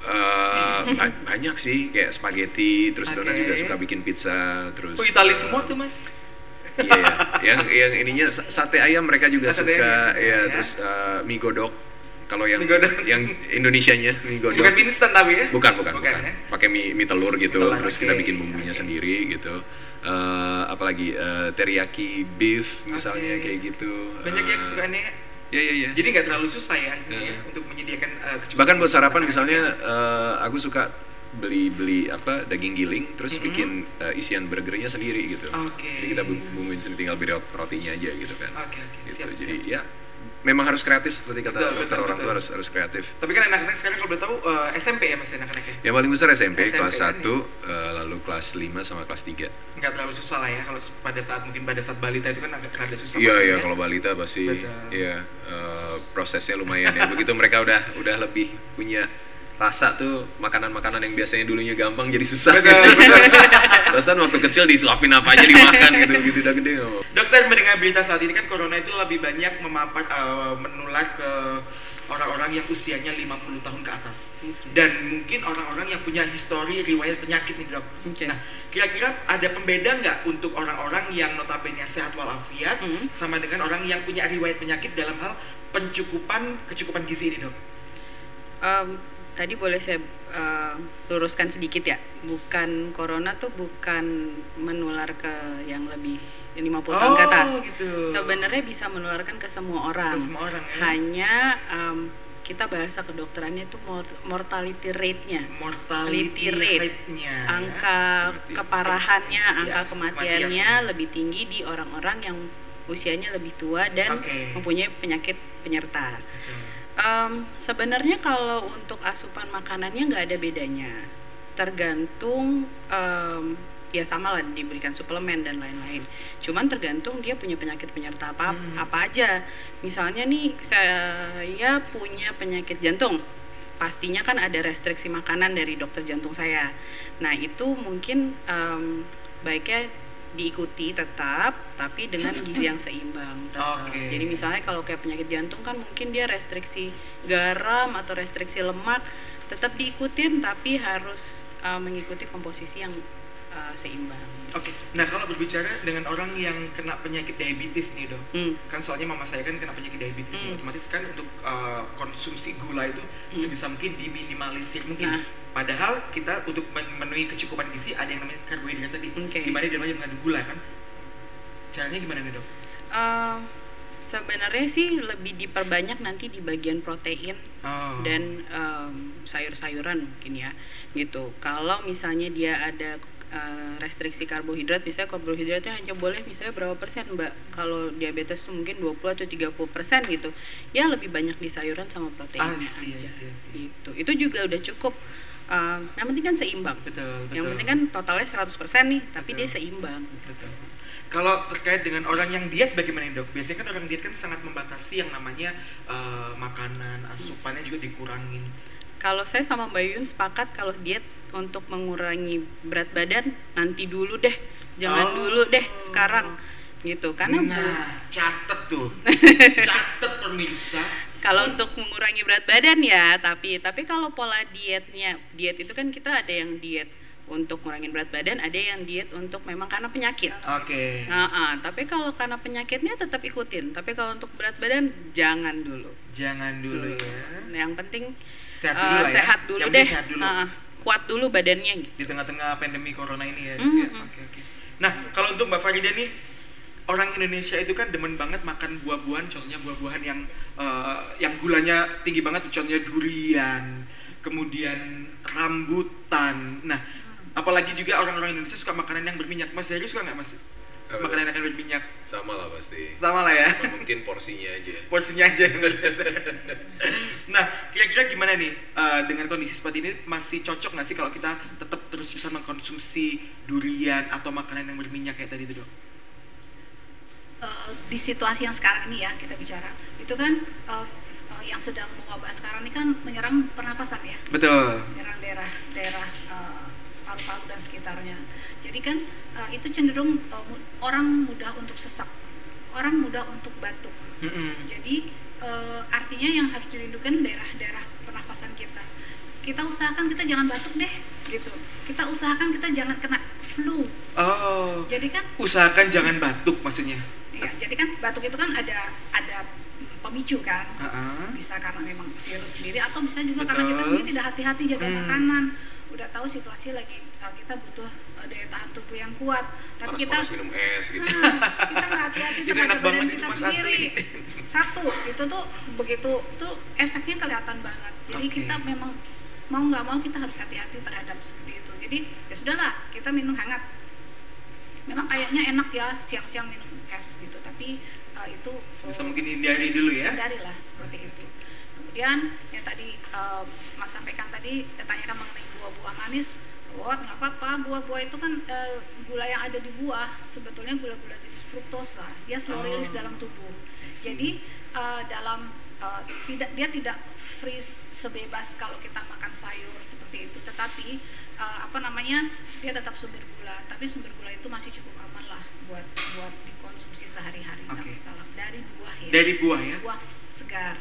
[0.06, 3.40] eh, ba- banyak sih kayak spaghetti, terus Dona Oke.
[3.40, 4.38] juga suka bikin pizza,
[4.72, 5.96] terus Oh, Itali eh, semua tuh Mas.
[6.74, 7.14] Iya, iya.
[7.46, 10.52] yang yang ininya sa- sate ayam mereka juga sate suka, ayam, ya ayam.
[10.52, 11.72] terus eh, mie godok.
[12.24, 12.94] Kalau yang Mie godok.
[13.06, 14.58] yang Indonesianya mie godok.
[14.60, 15.46] Bukan mie instan tapi ya?
[15.48, 16.26] Bukan, bukan, Bukan, bukan.
[16.26, 16.34] ya?
[16.50, 18.80] Pakai mie, mie telur gitu, Telur, terus oke, kita bikin bumbunya oke.
[18.80, 19.62] sendiri gitu.
[20.02, 23.44] Eh, apalagi eh, teriyaki beef misalnya Oke.
[23.46, 23.92] kayak gitu.
[24.20, 25.04] Banyak ya Eh, kesukaannya.
[25.54, 25.90] Iya iya iya.
[25.94, 27.46] Jadi nggak terlalu susah ya ya, Iya.
[27.46, 30.90] untuk menyediakan uh, Bahkan buat sarapan misalnya eh, aku suka
[31.34, 33.46] beli beli apa daging giling terus Mm-mm.
[33.48, 33.70] bikin
[34.00, 35.46] eh, isian burgernya sendiri gitu.
[35.50, 36.02] Oke.
[36.02, 38.50] Jadi kita bumbu- bumbuin sendiri tinggal beri rotinya aja gitu kan.
[38.60, 38.98] Oke, oke.
[39.06, 39.14] Gitu.
[39.14, 39.82] Siap, Jadi siap, ya
[40.44, 42.28] memang harus kreatif seperti kata Betul, dokter betul, orang betul.
[42.28, 43.04] tua harus harus kreatif.
[43.18, 45.76] Tapi kan anak-anak sekarang kalau boleh tahu uh, SMP ya mas anak-anaknya.
[45.82, 49.80] Yang paling besar SMP, SMP kelas kan 1, eh, lalu kelas 5 sama kelas 3.
[49.80, 52.72] Nggak terlalu susah lah ya kalau pada saat mungkin pada saat balita itu kan agak
[52.76, 53.18] rada susah.
[53.18, 53.64] Iya iya ya.
[53.64, 54.44] kalau balita pasti
[54.92, 57.08] iya eh, prosesnya lumayan ya.
[57.08, 59.08] Begitu mereka udah udah lebih punya
[59.54, 62.58] rasa tuh makanan-makanan yang biasanya dulunya gampang jadi susah.
[62.58, 63.14] Betul, gitu.
[63.14, 63.22] betul.
[63.94, 67.00] Perasaan waktu kecil disuapin apa aja dimakan gitu gitu udah gede mau.
[67.14, 71.30] Dokter mendengar berita saat ini kan corona itu lebih banyak memapar uh, menular ke
[72.10, 74.18] orang-orang yang usianya 50 tahun ke atas.
[74.42, 74.66] Oke.
[74.74, 77.86] Dan mungkin orang-orang yang punya histori riwayat penyakit nih dok.
[78.10, 78.26] Oke.
[78.26, 78.42] Nah,
[78.74, 83.08] kira-kira ada pembeda nggak untuk orang-orang yang notabene sehat walafiat Hmm.
[83.14, 85.38] sama dengan orang yang punya riwayat penyakit dalam hal
[85.72, 87.56] pencukupan kecukupan gizi ini dok?
[88.64, 88.98] Em,
[89.34, 89.98] tadi boleh saya
[90.30, 90.74] eh,
[91.08, 94.06] luruskan sedikit ya, bukan corona tuh bukan
[94.56, 96.18] menular ke yang lebih
[96.54, 97.52] 50 tahun ke Oh, atas.
[97.60, 97.90] gitu.
[98.10, 100.14] Sebenarnya bisa menularkan ke semua orang.
[100.14, 100.78] Ke semua orang ya.
[100.80, 101.34] Hanya
[101.68, 101.98] em,
[102.44, 105.48] kita bahasa kedokterannya itu mor- mortality rate-nya.
[105.56, 106.82] Mortality rate.
[106.84, 107.34] rate-nya.
[107.42, 107.50] ya.
[107.50, 108.00] Angka
[108.30, 108.54] Kematian.
[108.54, 110.88] keparahannya, angka Ya, kematiannya kematian.
[110.88, 112.38] lebih tinggi di orang-orang yang
[112.84, 114.52] usianya lebih tua dan Oke.
[114.54, 116.20] mempunyai penyakit penyerta.
[116.20, 116.60] Betul.
[116.94, 120.94] Em, sebenarnya kalau untuk asupan makanannya nggak ada bedanya,
[121.58, 123.58] tergantung em,
[123.94, 126.06] ya sama lah diberikan suplemen dan lain-lain.
[126.42, 128.78] Cuman tergantung dia punya penyakit penyerta apa Hmm.
[128.78, 129.46] apa aja.
[129.86, 133.22] Misalnya nih saya punya penyakit jantung,
[133.82, 136.74] pastinya kan ada restriksi makanan dari dokter jantung saya.
[137.22, 139.06] Nah itu mungkin em,
[139.46, 139.90] baiknya
[140.34, 143.54] diikuti tetap, tapi dengan gizi yang seimbang.
[143.54, 143.88] tetap.
[143.88, 144.10] Oke.
[144.10, 146.90] Jadi misalnya kalau kayak penyakit jantung kan mungkin dia restriksi
[147.30, 149.06] garam atau restriksi lemak
[149.48, 152.92] tetap diikutin tapi harus uh, mengikuti komposisi yang
[153.54, 154.20] uh, seimbang.
[154.54, 158.54] Oke, nah kalau berbicara dengan orang yang kena penyakit diabetes nih dok, Hmm.
[158.68, 160.58] kan soalnya mama saya kan kena penyakit diabetes nih, Hmm.
[160.58, 163.40] otomatis kan untuk uh, konsumsi gula itu Hmm.
[163.40, 165.10] sebisa mungkin diminimalisir mungkin.
[165.10, 165.26] Nah.
[165.54, 169.38] Padahal kita untuk memenuhi kecukupan gizi ada yang namanya karbohidrat tadi, Oke.
[169.38, 170.58] di mana dia banyak mengandung gula kan.
[171.70, 172.46] Caranya gimana nih dok?
[172.90, 173.38] Uh,
[174.04, 177.34] sebenarnya sih lebih diperbanyak nanti di bagian protein
[177.66, 178.04] Oh.
[178.04, 180.52] dan um, sayur-sayuran mungkin ya
[180.94, 181.34] gitu.
[181.40, 183.00] Kalau misalnya dia ada
[183.34, 187.34] uh, restriksi karbohidrat, misalnya karbohidratnya hanya boleh misalnya berapa persen mbak?
[187.50, 190.30] Kalau diabetes tuh mungkin 20 atau 30 persen gitu.
[190.72, 193.10] Ya lebih banyak di sayuran sama proteinnya I see, I aja.
[193.10, 193.52] see, I see.
[193.68, 193.90] Gitu.
[193.98, 194.94] Itu juga udah cukup.
[195.44, 196.78] Um, yang penting kan seimbang.
[196.88, 197.36] betul, betul.
[197.36, 198.48] Yang penting kan totalnya 100%
[198.88, 199.56] nih, tapi dia Betul.
[199.60, 200.02] seimbang.
[200.24, 200.52] Betul.
[201.12, 203.30] Kalau terkait dengan orang yang diet bagaimana dok?
[203.38, 205.54] Biasanya kan orang diet kan sangat membatasi yang namanya
[205.86, 208.42] uh, makanan, asupannya juga dikurangin.
[209.04, 211.04] Kalau saya sama Mbak Yun sepakat kalau diet
[211.36, 214.32] untuk mengurangi berat badan nanti dulu deh,
[214.80, 215.16] jangan Oh.
[215.20, 216.40] dulu deh sekarang
[216.82, 217.12] gitu.
[217.12, 218.88] Karena nah, catet tuh,
[219.68, 220.80] catet pemirsa.
[221.20, 226.24] kalau untuk mengurangi berat badan ya, tapi tapi kalau pola dietnya, diet itu kan kita
[226.24, 226.88] ada yang diet
[227.24, 230.36] untuk ngurangin berat badan, ada yang diet untuk memang karena penyakit.
[230.60, 231.08] Oke.
[231.08, 233.72] Nah, ah, tapi kalau karena penyakitnya tetap ikutin.
[233.72, 235.88] Tapi kalau untuk berat badan jangan dulu.
[236.12, 237.00] Jangan dulu Dulu.
[237.00, 237.64] ya.
[237.64, 238.04] Yang penting
[238.60, 239.16] Sehat eh, dulu lah ya.
[239.16, 239.86] sehat dulu Yang deh.
[239.88, 240.22] sehat dulu.
[240.22, 240.48] Ah.
[240.84, 241.96] kuat dulu badannya gitu.
[241.96, 243.56] Di tengah-tengah pandemi corona ini ya.
[243.56, 243.88] Mm, Dok, ya?
[243.88, 244.04] mm.
[244.04, 244.42] Oke, oke.
[244.84, 246.12] Nah, kalau untuk Mbak Farida nih
[246.92, 250.20] orang Indonesia itu kan demen banget makan buah-buahan, contohnya buah-buahan yang
[250.60, 253.88] eh, yang gulanya tinggi banget, contohnya durian,
[254.20, 256.60] kemudian rambutan.
[256.68, 256.84] Nah,
[257.34, 259.50] apalagi juga orang-orang Indonesia suka makanan yang berminyak.
[259.54, 260.32] Mas Heri suka nggak mas?
[260.94, 261.84] Makanan yang berminyak.
[262.06, 262.94] Sama lah pasti.
[262.94, 263.50] Sama lah ya.
[263.74, 264.74] Mungkin porsinya aja.
[264.90, 265.46] porsinya aja
[267.34, 271.34] nah, kira-kira gimana nih eh, dengan kondisi seperti ini masih cocok nggak sih kalau kita
[271.58, 273.18] tetap terus-terusan mengkonsumsi
[273.50, 275.70] durian atau makanan yang berminyak kayak tadi itu dok?
[277.44, 280.86] Eh, di situasi yang sekarang ini ya kita bicara itu kan eh,
[281.34, 284.80] eh, yang sedang mewabah sekarang ini kan menyerang pernafasan ya Betul.
[284.96, 286.63] menyerang daerah daerah eh,
[287.14, 288.18] paru-paru dan sekitarnya
[288.60, 288.98] jadi kan
[289.38, 292.10] eh, itu cenderung mu- orang mudah untuk sesak
[292.74, 294.66] orang mudah untuk batuk Mm-mm.
[294.66, 294.96] jadi
[295.40, 298.82] eh, artinya yang harus dilindungi daerah-daerah pernafasan kita
[299.46, 300.94] kita usahakan kita jangan batuk deh
[301.30, 301.54] gitu
[301.86, 307.02] kita usahakan kita jangan kena flu Oh, jadi kan usahakan jangan batuk maksudnya.
[307.34, 309.42] Ya, jadi kan batuk itu kan ada ada
[310.06, 310.70] pemicu kan.
[310.78, 311.34] Ah.
[311.34, 313.50] Bisa karena memang virus sendiri atau bisa juga Betul.
[313.50, 314.98] karena kita sendiri tidak hati-hati jaga Hmm.
[315.02, 315.44] makanan.
[315.94, 317.86] Udah tahu situasi lagi uh, kita butuh
[318.18, 319.46] uh, daya tahan tubuh yang kuat.
[319.78, 321.06] Tapi kita panas-panas minum es gitu.
[321.70, 323.74] Kita nggak hati-hati Itu terhadap enak banget badan itu, kita sendiri.
[323.78, 323.82] Asli.
[324.50, 325.44] satu itu tuh
[325.78, 326.50] begitu itu
[326.82, 327.94] efeknya kelihatan banget.
[328.10, 328.34] Jadi Oke.
[328.42, 328.92] kita memang
[329.54, 331.72] mau nggak mau kita harus hati-hati terhadap seperti itu.
[331.78, 333.62] Jadi ya sudahlah kita minum hangat.
[334.84, 337.38] Memang kayaknya enak ya siang-siang minum es gitu.
[337.40, 337.78] Tapi
[338.18, 340.10] uh, itu Sebisa mungkin hindari dulu ya.
[340.10, 341.24] hindari lah seperti itu
[341.94, 343.46] kemudian yang tadi uh,
[343.78, 346.34] mas sampaikan tadi ditanyakan mengenai buah-buah manis.
[346.74, 351.46] Buah nggak apa-apa buah-buah itu kan uh, gula yang ada di buah sebetulnya gula-gula jenis
[351.46, 352.10] fruktosa.
[352.26, 352.66] Dia slow Oh.
[352.66, 353.54] release dalam tubuh.
[353.94, 354.42] Jadi
[354.74, 355.54] uh, dalam
[355.86, 360.42] uh, tidak dia tidak freeze sebebas kalau kita makan sayur seperti itu.
[360.42, 360.98] Tetapi
[361.38, 362.26] uh, apa namanya
[362.66, 363.62] dia tetap sumber gula.
[363.70, 365.86] Tapi sumber gula itu masih cukup aman lah buat
[366.18, 368.26] buat dikonsumsi sehari-hari masalah.
[368.34, 369.10] Dari buah ya.
[369.14, 369.78] Dari buah ya?
[369.78, 370.02] buah
[370.34, 370.78] segar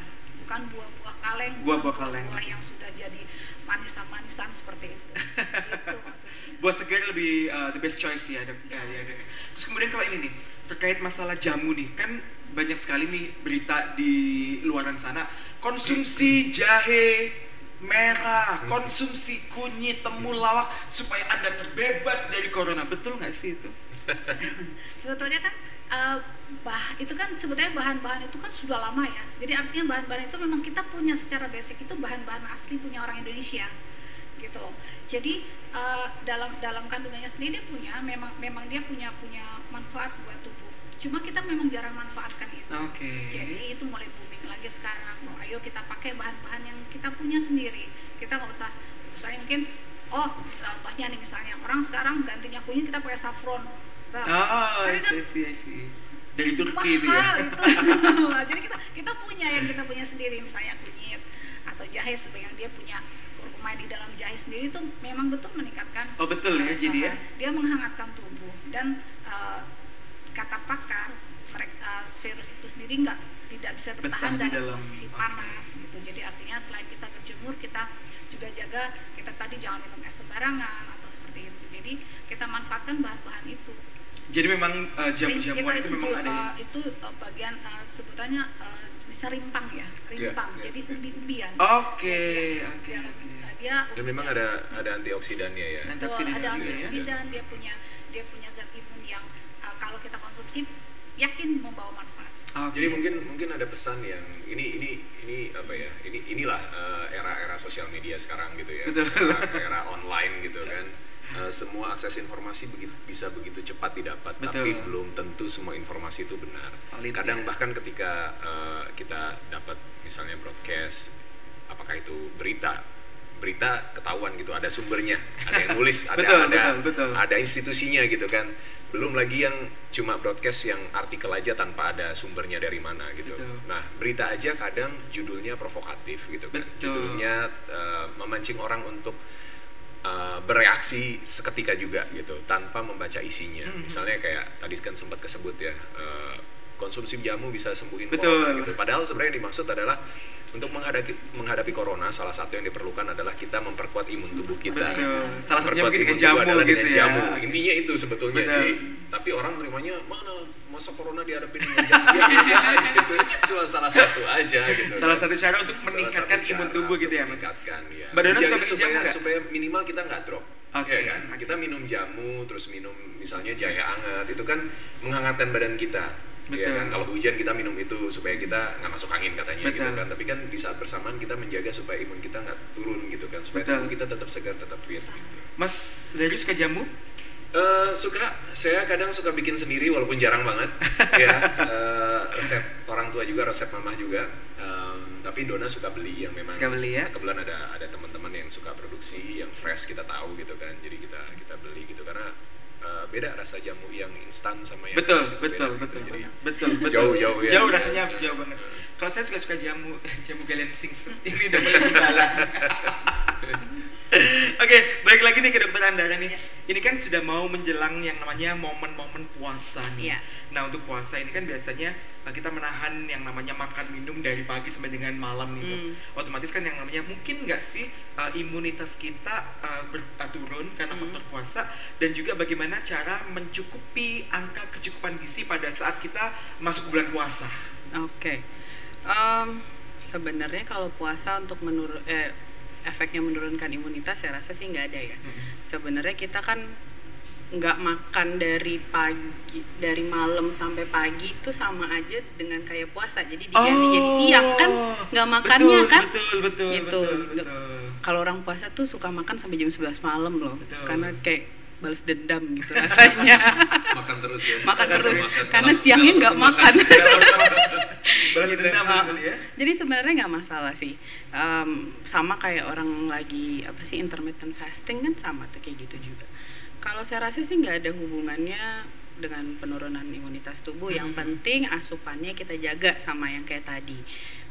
[0.53, 1.02] bukan buah-buah
[1.33, 2.27] kaleng Buah-buah bukan kaleng.
[2.29, 3.23] buah yang sudah jadi
[3.65, 5.07] manisan-manisan seperti itu
[5.73, 8.55] gitu maksudnya Buah segar lebih uh, the best choice ya, dok.
[8.71, 9.19] Ya, ya, dok.
[9.59, 10.33] Terus kemudian kalau ini nih
[10.71, 12.23] terkait masalah jamu nih, kan
[12.55, 14.15] banyak sekali nih berita di
[14.63, 15.27] luaran sana
[15.59, 17.35] konsumsi jahe
[17.83, 22.87] merah, konsumsi kunyit, temulawak supaya anda terbebas dari corona.
[22.87, 23.67] Betul nggak sih itu?
[25.01, 25.55] Sebetulnya kan
[25.93, 26.17] eh,
[26.63, 29.25] bah itu kan sebetulnya bahan-bahan itu kan sudah lama ya.
[29.39, 33.67] Jadi artinya bahan-bahan itu memang kita punya secara basic itu bahan-bahan asli punya orang Indonesia
[34.41, 34.75] gitu loh.
[35.07, 40.39] Jadi eh, dalam dalam kandungannya sendiri dia punya memang memang dia punya punya manfaat buat
[40.43, 40.71] tubuh.
[40.99, 42.71] Cuma kita memang jarang manfaatkan itu.
[42.71, 43.27] Oke.
[43.27, 45.19] jadi itu mulai booming lagi sekarang.
[45.27, 47.91] Bahwa ayo kita pakai bahan-bahan yang kita punya sendiri.
[48.23, 48.71] Kita nggak usah
[49.13, 49.61] misalnya mungkin
[50.13, 53.65] oh contohnya nih misalnya orang sekarang gantinya kunyit kita pakai saffron
[54.13, 55.89] Nah, Oh, I tapi kan see, I see.
[56.33, 57.01] Dari Turki ya.
[57.03, 57.57] mahal itu
[58.49, 61.21] jadi kita kita punya yang kita punya sendiri misalnya kunyit
[61.63, 63.01] atau jahe sebagian dia punya
[63.37, 67.13] kurkuma di dalam jahe sendiri itu memang betul meningkatkan Oh, betul ya, eh, jadi ya?
[67.13, 69.61] eh, dia menghangatkan tubuh dan eh,
[70.33, 71.13] kata pakar
[71.51, 73.19] mereka virus itu sendiri nggak
[73.53, 77.83] tidak bisa bertahan dalam- dalam posisi panas gitu jadi artinya selain kita berjemur kita
[78.27, 81.93] juga jaga kita tadi jangan minum es sembarangan atau seperti itu jadi
[82.27, 83.75] kita manfaatkan bahan-bahan itu
[84.33, 86.33] Jadi memang uh, kita jamu-jamuan itu itu memang ada.
[86.33, 90.89] uh, itu uh, bagian uh, sebutannya uh, misal rimpang ya rimpang iya, jadi iya.
[90.89, 92.23] umbi-umbian Oke,
[92.57, 92.87] Ya, oke.
[92.89, 93.29] dia, oke.
[93.61, 96.51] dia dan memang ada ada antioksidannya ya antioksidan ada ya?
[96.57, 97.75] antioksidan dia punya
[98.09, 99.25] dia punya zat imun yang
[99.61, 100.65] uh, kalau kita konsumsi
[101.19, 102.22] yakin membawa manfaat
[102.53, 102.77] Oke.
[102.77, 104.91] Jadi mungkin mungkin ada pesan yang ini ini
[105.25, 105.89] ini apa ya?
[106.05, 108.85] Ini inilah eh, era-era sosial media sekarang gitu ya.
[108.93, 109.33] Betul.
[109.33, 110.87] Era, era online gitu kan.
[111.33, 114.85] Eh, semua akses informasi begitu, bisa begitu cepat didapat, tapi Betul.
[114.85, 116.69] belum tentu semua informasi itu benar.
[116.93, 117.45] Valid, Kadang ya.
[117.49, 121.09] bahkan ketika eh, kita dapat misalnya broadcast,
[121.73, 122.85] apakah itu berita,
[123.43, 127.11] berita ketahuan gitu, ada sumbernya, ada yang nulis, ada Betul, ada betul, betul.
[127.19, 128.47] ada institusinya gitu kan
[128.93, 129.57] belum lagi yang
[129.89, 133.65] cuma broadcast yang artikel aja tanpa ada sumbernya dari mana gitu Betul.
[133.65, 136.93] nah berita aja kadang judulnya provokatif gitu kan Betul.
[136.93, 137.35] judulnya
[137.73, 139.17] eh, memancing orang untuk
[140.05, 143.89] eh, bereaksi seketika juga gitu tanpa membaca isinya Mhm.
[143.89, 146.37] misalnya kayak tadi kan sempat kesebut ya eh,
[146.83, 148.43] konsumsi jamu bisa sembuhin Betul.
[148.43, 149.97] corona gitu padahal sebenarnya yang dimaksud adalah
[150.53, 155.41] untuk menghadapi menghadapi corona salah satu yang diperlukan adalah kita memperkuat imun tubuh kita Betul.
[155.41, 156.97] Salah satunya mungkin dengan jamu gitu dengan ya.
[157.09, 157.21] jamu.
[157.41, 158.53] intinya itu sebetulnya Betul.
[158.53, 158.71] Jadi,
[159.09, 160.35] tapi orang terimanya mana
[160.69, 162.65] masa corona dihadapi dengan jamu ya, enggak,
[163.01, 165.23] gitu itu salah satu aja gitu Salah kan.
[165.25, 167.41] satu cara untuk meningkatkan satu imun cara tubuh gitu ya, Mas?
[167.41, 169.15] meningkatkan ya Mbak Dona suka Menjaga minum supaya jamu nggak?
[169.17, 173.77] supaya minimal kita nggak drop Oke, ya kan kita minum jamu terus minum misalnya jahe
[173.77, 174.57] hangat itu kan
[175.05, 176.17] menghangatkan badan kita
[176.53, 176.77] Ya Betul.
[176.77, 179.97] kan kalau hujan kita minum itu supaya kita nggak masuk angin katanya gitu Betul.
[179.97, 183.41] kan tapi kan di saat bersamaan kita menjaga supaya imun kita nggak turun gitu kan
[183.41, 183.75] supaya Betul.
[183.81, 185.11] tubuh kita tetap segar tetap fit gitu.
[185.57, 186.85] Mas Dari suka jamu?
[187.53, 190.73] Eh, suka, saya kadang suka bikin sendiri walaupun jarang banget.
[191.21, 194.25] ya, eh, resep orang tua juga, resep mamah juga.
[194.57, 196.57] Em, tapi Dona suka beli yang memang.
[196.57, 197.13] Suka beli ya?
[197.13, 200.73] Kebetulan ada ada teman-teman yang suka produksi, yang fresh kita tahu gitu kan.
[200.81, 202.33] Jadi kita kita beli gitu karena
[202.83, 206.11] eh, beda rasa jamu yang instan sama yang Betul, betul, beda, betul, gitu.
[206.11, 206.91] Jadi, betul, betul.
[206.93, 207.51] Jauh, jauh ya.
[207.57, 208.19] Jauh Iya, rasanya iya.
[208.19, 208.59] jauh banget.
[208.99, 211.07] Kalau saya suka suka jamu, jamu Galen Sings.
[211.27, 212.31] Ini udah mulai gimbalan.
[214.61, 216.29] Oke, balik lagi nih ke dokter Andara nih.
[216.29, 216.41] Iya.
[216.69, 220.13] Ini kan sudah mau menjelang yang namanya momen-momen puasa nih.
[220.13, 220.19] Iya.
[220.53, 221.97] Nah untuk puasa ini kan biasanya
[222.29, 225.65] uh, kita menahan yang namanya makan minum dari pagi sampai dengan malam nih.
[225.65, 225.93] Hmm.
[226.13, 227.89] Otomatis kan yang namanya mungkin nggak sih
[228.21, 231.09] uh, imunitas kita uh, ber- uh, turun karena Hmm.
[231.09, 231.63] faktor puasa
[231.97, 237.49] dan juga bagaimana cara mencukupi angka kecukupan gizi pada saat kita masuk bulan puasa.
[237.97, 238.45] Oke.
[239.09, 239.49] Em,
[240.05, 242.52] sebenarnya kalau puasa untuk menurut eh
[242.85, 245.65] efeknya menurunkan imunitas saya rasa sih nggak ada ya Mm-mm.
[245.65, 246.59] sebenarnya kita kan
[247.53, 253.45] nggak makan dari pagi dari malam sampai pagi itu sama aja dengan kayak puasa jadi
[253.45, 254.71] diganti jadi siang kan
[255.07, 257.01] nggak makannya Oh, betul, kan betul betul Gitu.
[257.03, 257.47] betul betul
[258.01, 260.81] kalau orang puasa tuh suka makan sampai jam 11 malam loh Betul.
[260.83, 261.45] karena kayak
[261.83, 263.37] balas dendam gitu rasanya
[263.99, 265.45] makan terus ya makan terus Makan.
[265.51, 266.75] karena siangnya nggak makan.
[268.35, 268.63] balas Gitu.
[268.63, 269.03] dendam Ah.
[269.03, 270.95] betul ya jadi sebenarnya nggak masalah sih
[271.31, 271.71] Em,
[272.03, 276.27] sama kayak orang lagi apa sih intermittent fasting kan sama tuh kayak gitu juga
[276.79, 281.19] kalau saya rasa sih nggak ada hubungannya dengan penurunan imunitas tubuh yang Hmm.
[281.37, 283.99] penting asupannya kita jaga sama yang kayak tadi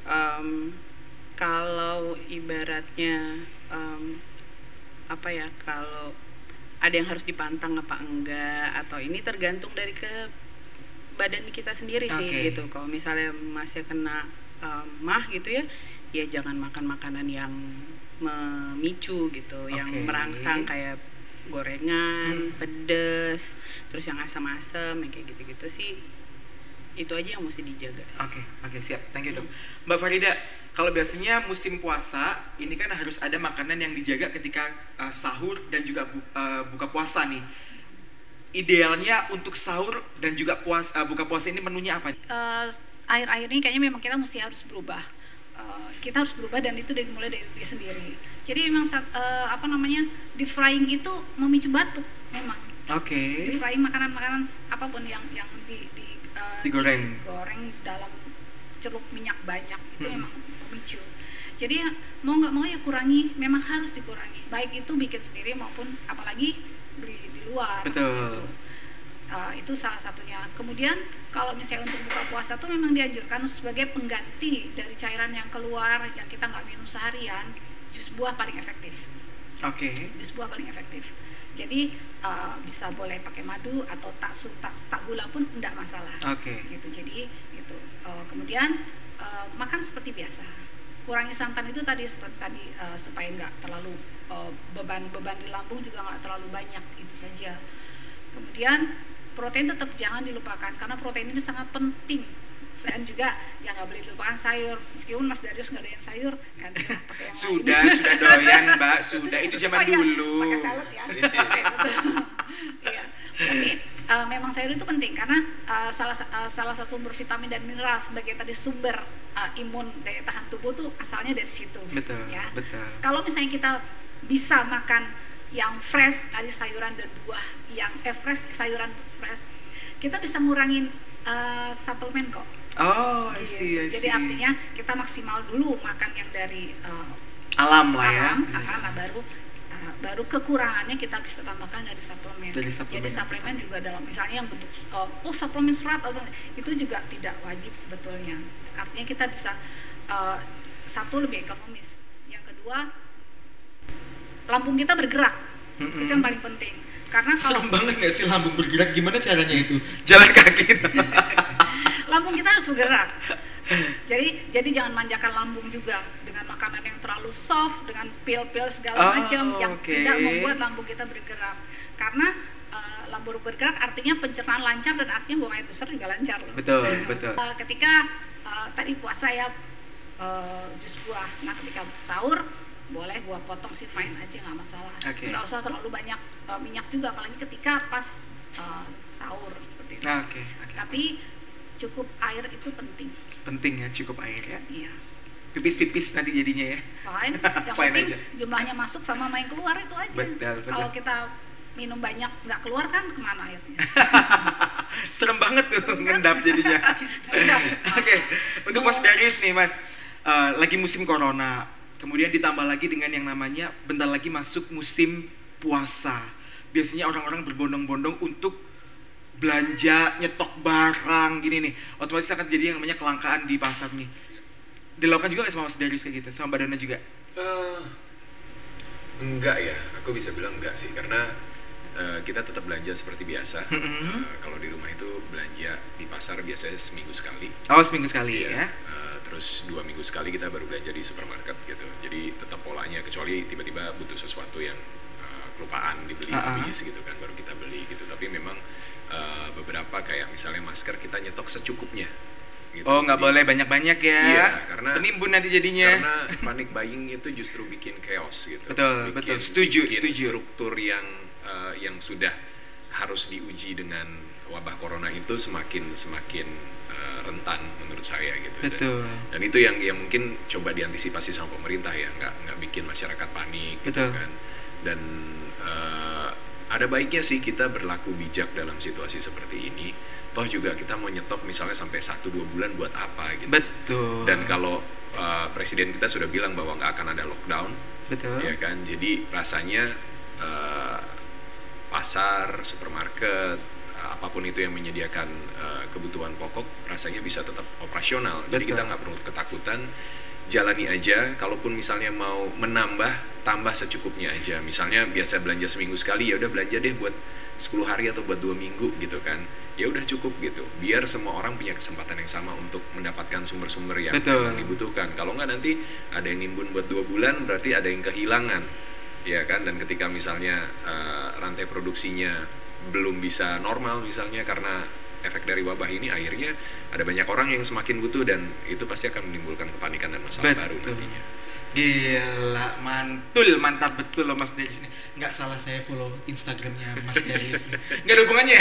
[0.04, 0.74] Em,
[1.36, 4.18] kalau ibaratnya em,
[5.06, 6.14] apa ya kalau
[6.82, 10.30] ada yang harus dipantang apa enggak atau ini tergantung dari ke
[11.14, 12.40] badan kita sendiri sih Oke.
[12.50, 14.26] gitu kalau misalnya masih kena
[14.60, 15.64] um, mah gitu ya
[16.12, 17.54] ya jangan makan makanan yang
[18.20, 20.06] memicu gitu yang Oke.
[20.06, 20.98] merangsang kayak
[21.50, 22.54] gorengan Hmm.
[22.58, 23.54] pedes
[23.90, 25.92] terus yang asam-asam yang kayak gitu-gitu sih
[26.96, 28.04] itu aja yang mesti dijaga.
[28.20, 29.02] Oke, oke siap.
[29.16, 29.48] Thank you, Dok.
[29.88, 30.32] Mbak Farida,
[30.76, 35.84] kalau biasanya musim puasa, ini kan harus ada makanan yang dijaga ketika uh, sahur dan
[35.88, 37.44] juga bu- uh, buka puasa nih.
[38.52, 42.12] Idealnya untuk sahur dan juga puas, uh, buka puasa ini menunya apa?
[42.12, 42.68] Eh,
[43.08, 45.00] akhir-akhir ini kayaknya memang kita mesti harus berubah.
[45.56, 48.12] Eh, kita harus berubah dan itu dari mulai dari diri sendiri.
[48.44, 50.04] Jadi memang saat, eh, apa namanya
[50.36, 52.04] di frying itu memicu batuk
[52.36, 52.60] memang.
[52.92, 53.48] Oke.
[53.48, 56.11] Di frying makanan-makanan apa pun yang yang di, di
[56.62, 57.02] Digoreng.
[57.22, 58.12] digoreng dalam
[58.82, 60.26] celup minyak banyak itu Hmm.
[60.26, 60.34] memang
[60.70, 61.02] memicu.
[61.62, 61.76] Jadi
[62.26, 64.50] mau nggak mau ya kurangi, memang harus dikurangi.
[64.50, 66.58] Baik itu bikin sendiri maupun apalagi
[66.98, 67.86] beli di luar.
[67.86, 68.10] Betul.
[68.10, 68.42] gitu.
[69.32, 70.44] Uh, itu salah satunya.
[70.60, 76.04] Kemudian kalau misalnya untuk buka puasa tuh memang dianjurkan sebagai pengganti dari cairan yang keluar
[76.18, 77.56] yang kita nggak minum seharian,
[77.96, 79.08] jus buah paling efektif.
[79.64, 79.94] Oke.
[80.20, 81.16] Jus buah paling efektif.
[81.62, 81.94] Jadi
[82.26, 86.18] uh, bisa boleh pakai madu atau tak su- tak, tak gula pun tidak masalah.
[86.34, 86.66] Oke.
[86.66, 86.88] Gitu.
[86.90, 87.78] Jadi itu.
[88.02, 88.82] Uh, kemudian
[89.22, 90.42] uh, makan seperti biasa.
[91.06, 93.94] Kurangi santan itu tadi seperti tadi uh, supaya nggak terlalu
[94.30, 97.62] uh, beban-beban di lambung juga nggak terlalu banyak itu saja.
[98.34, 98.98] Kemudian
[99.38, 102.26] protein tetap jangan dilupakan karena protein ini sangat penting.
[102.84, 103.28] Dan juga
[103.60, 104.78] yang nggak boleh dilupakan sayur.
[104.92, 107.34] Meskipun Mas Darius nggak doyan sayur, pakai yang lain.
[107.34, 108.98] Sudah, sudah doyan, Mbak.
[109.02, 109.40] Sudah.
[109.40, 110.34] Itu zaman Oh iya, dulu.
[110.42, 111.04] Pakai salad ya.
[112.84, 113.04] Iya.
[113.42, 113.70] Tapi
[114.06, 117.64] eh, memang sayur itu penting karena eh, salah sa- eh, salah satu sumber vitamin dan
[117.64, 118.94] mineral sebagai tadi sumber
[119.34, 121.80] eh, imun daya tahan tubuh tuh asalnya dari situ.
[121.90, 122.50] Betul, Ya.
[122.52, 122.84] betul.
[123.00, 123.72] Kalau misalnya kita
[124.24, 125.10] bisa makan
[125.52, 129.48] yang fresh tadi sayuran dan buah yang eh, fresh sayuran fresh
[129.98, 130.92] kita bisa ngurangin
[131.24, 132.46] eh, suplemen kok.
[132.80, 133.52] Oh, I Gitu.
[133.52, 134.12] see, I Jadi see.
[134.12, 137.08] artinya kita maksimal dulu makan yang dari eh,
[137.60, 138.32] alam lah ya.
[138.32, 139.20] alam, ah, nah baru
[139.76, 142.52] ah, baru kekurangannya kita bisa tambahkan dari suplemen.
[142.56, 142.96] Dari suplemen.
[143.04, 146.24] Jadi suplemen juga dalam misalnya yang bentuk oh, oh suplemen serat atau
[146.56, 148.40] itu juga tidak wajib sebetulnya.
[148.80, 149.52] Artinya kita bisa
[150.08, 150.38] eh,
[150.88, 152.08] satu lebih ekonomis.
[152.32, 152.88] Yang kedua
[154.48, 155.36] lambung kita bergerak.
[155.80, 156.08] Mm-mm.
[156.08, 156.74] Itu yang paling penting.
[157.12, 158.96] Karena kalau Serem banget gak sih lambung bergerak?
[158.96, 159.76] Gimana caranya itu?
[160.08, 160.66] Jalan kaki.
[162.12, 163.10] lambung kita harus bergerak.
[164.04, 169.12] Jadi jadi jangan manjakan lambung juga dengan makanan yang terlalu soft, dengan pil-pil segala Oh,
[169.16, 171.56] macam yang tidak membuat lambung kita bergerak.
[171.96, 172.36] Karena
[172.68, 176.52] eh, lambung bergerak artinya pencernaan lancar dan artinya buang air besar juga lancar loh.
[176.52, 177.32] Betul, betul.
[177.32, 177.92] Eh, ketika
[178.44, 179.48] eh, tadi puasa ya
[180.20, 181.30] eh, jus buah.
[181.48, 182.44] Nah ketika sahur
[182.92, 184.92] boleh buah potong sih fine aja nggak masalah.
[185.00, 185.32] Oke.
[185.32, 186.20] Nggak usah terlalu banyak
[186.52, 188.20] eh, minyak juga apalagi ketika pas
[188.60, 190.04] eh, sahur seperti itu.
[190.04, 190.76] Nah, Oke, oke.
[190.76, 191.04] Tapi
[191.82, 193.10] cukup air itu penting.
[193.42, 194.60] Penting ya cukup air ya.
[194.70, 194.92] Iya.
[195.52, 196.80] Pipis-pipis nanti jadinya ya.
[197.04, 197.36] Fine.
[197.68, 198.18] Yang Fine penting aja.
[198.38, 200.16] jumlahnya masuk sama main keluar itu aja.
[200.16, 200.72] Betul, betul.
[200.72, 201.16] Kalau kita
[201.72, 203.80] minum banyak nggak keluar kan ke mana airnya?
[205.18, 206.20] Serem banget tuh Serem kan?
[206.20, 206.78] ngendap jadinya.
[207.32, 207.62] Ngendap.
[208.00, 208.16] Oke,
[208.68, 209.74] untuk Mas Darius nih Mas,
[210.24, 211.68] eh, lagi musim corona,
[212.00, 215.32] kemudian ditambah lagi dengan yang namanya bentar lagi masuk musim
[215.64, 216.20] puasa.
[216.72, 218.56] Biasanya orang-orang berbondong-bondong untuk
[219.42, 221.74] belanja, nyetok barang gini nih.
[221.98, 224.06] Otomatis akan jadi yang namanya kelangkaan di pasar nih.
[225.02, 227.02] Dilakukan juga sama Mas Darius kayak gitu, sama Dona juga?
[227.34, 227.82] Eh,
[229.18, 231.34] enggak ya, aku bisa bilang enggak sih karena
[231.98, 233.66] eh, kita tetap belanja seperti biasa.
[233.74, 234.30] Mm-mm.
[234.30, 237.50] Eh, kalau di rumah itu belanja di pasar biasanya seminggu sekali.
[237.74, 238.50] Oh seminggu sekali Iya.
[238.54, 238.66] ya?
[238.70, 241.88] Eh, terus dua minggu sekali kita baru belanja di supermarket gitu.
[242.06, 244.78] Jadi tetap polanya kecuali tiba-tiba butuh sesuatu yang
[245.58, 246.54] kelupaan dibeli Ah, ah.
[246.64, 248.06] habis gitu kan baru kita beli gitu.
[248.06, 248.56] Tapi memang
[249.12, 252.08] eh, beberapa kayak misalnya masker kita nyetok secukupnya.
[252.72, 252.88] gitu.
[252.88, 254.22] Oh, nggak boleh banyak-banyak ya.
[254.24, 255.92] Iya, karena- penimbun nanti jadinya.
[255.92, 258.64] Karena panic buying itu justru bikin chaos gitu.
[258.64, 259.36] Betul, betul.
[259.38, 260.26] Setuju, bikin setuju.
[260.32, 261.04] Struktur yang
[261.44, 262.32] eh, yang sudah
[262.94, 264.08] harus diuji dengan
[264.48, 266.48] wabah corona itu semakin semakin
[266.88, 268.56] eh, rentan menurut saya gitu.
[268.64, 269.04] Dan- Betul.
[269.36, 273.84] Dan, itu yang yang mungkin coba diantisipasi sama pemerintah ya, nggak nggak bikin masyarakat panik
[273.84, 274.16] gitu Betul.
[274.16, 274.32] kan.
[274.82, 275.00] Dan
[275.60, 276.30] eh,
[276.72, 279.92] ada baiknya sih kita berlaku bijak dalam situasi seperti ini.
[280.32, 283.52] Toh juga kita mau nyetok misalnya sampai 1-2 bulan buat apa gitu.
[283.52, 284.24] Betul.
[284.24, 284.80] Dan kalau
[285.20, 287.72] uh, presiden kita sudah bilang bahwa nggak akan ada lockdown,
[288.08, 288.40] betul.
[288.40, 288.80] ya kan?
[288.88, 289.92] Jadi rasanya
[290.40, 291.00] uh,
[291.92, 293.60] pasar, supermarket,
[294.02, 295.30] apa pun itu yang menyediakan
[295.60, 298.48] uh, kebutuhan pokok, rasanya bisa tetap operasional.
[298.48, 298.72] Jadi Betul.
[298.74, 299.80] kita nggak perlu ketakutan,
[300.52, 301.34] jalani aja.
[301.40, 304.60] Kalaupun misalnya mau menambah, tambah secukupnya aja.
[304.60, 307.16] Misalnya biasa belanja seminggu sekali, ya udah belanja deh buat
[307.56, 309.48] 10 hari atau buat dua minggu gitu kan.
[309.80, 310.68] Ya udah cukup gitu.
[310.84, 314.60] Biar semua orang punya kesempatan yang sama untuk mendapatkan sumber-sumber yang Betul.
[314.60, 315.16] dibutuhkan.
[315.16, 315.80] Kalau nggak nanti
[316.12, 318.62] ada yang nimbun buat dua bulan, berarti ada yang kehilangan,
[319.24, 319.64] ya kan?
[319.64, 324.82] Dan ketika misalnya eh, rantai produksinya belum bisa normal misalnya karena
[325.24, 326.54] efek dari wabah ini, akhirnya
[326.92, 330.78] ada banyak orang yang semakin butuh dan itu pasti akan menimbulkan kepanikan dan masalah baru
[330.78, 330.98] Betul.
[330.98, 331.22] nantinya.
[331.72, 334.92] Gila, mantul, mantap betul loh Mas Darius nih.
[335.16, 337.80] Nggak salah saya follow Instagramnya Mas Darius nih.
[338.04, 338.60] Nggak ada hubungannya.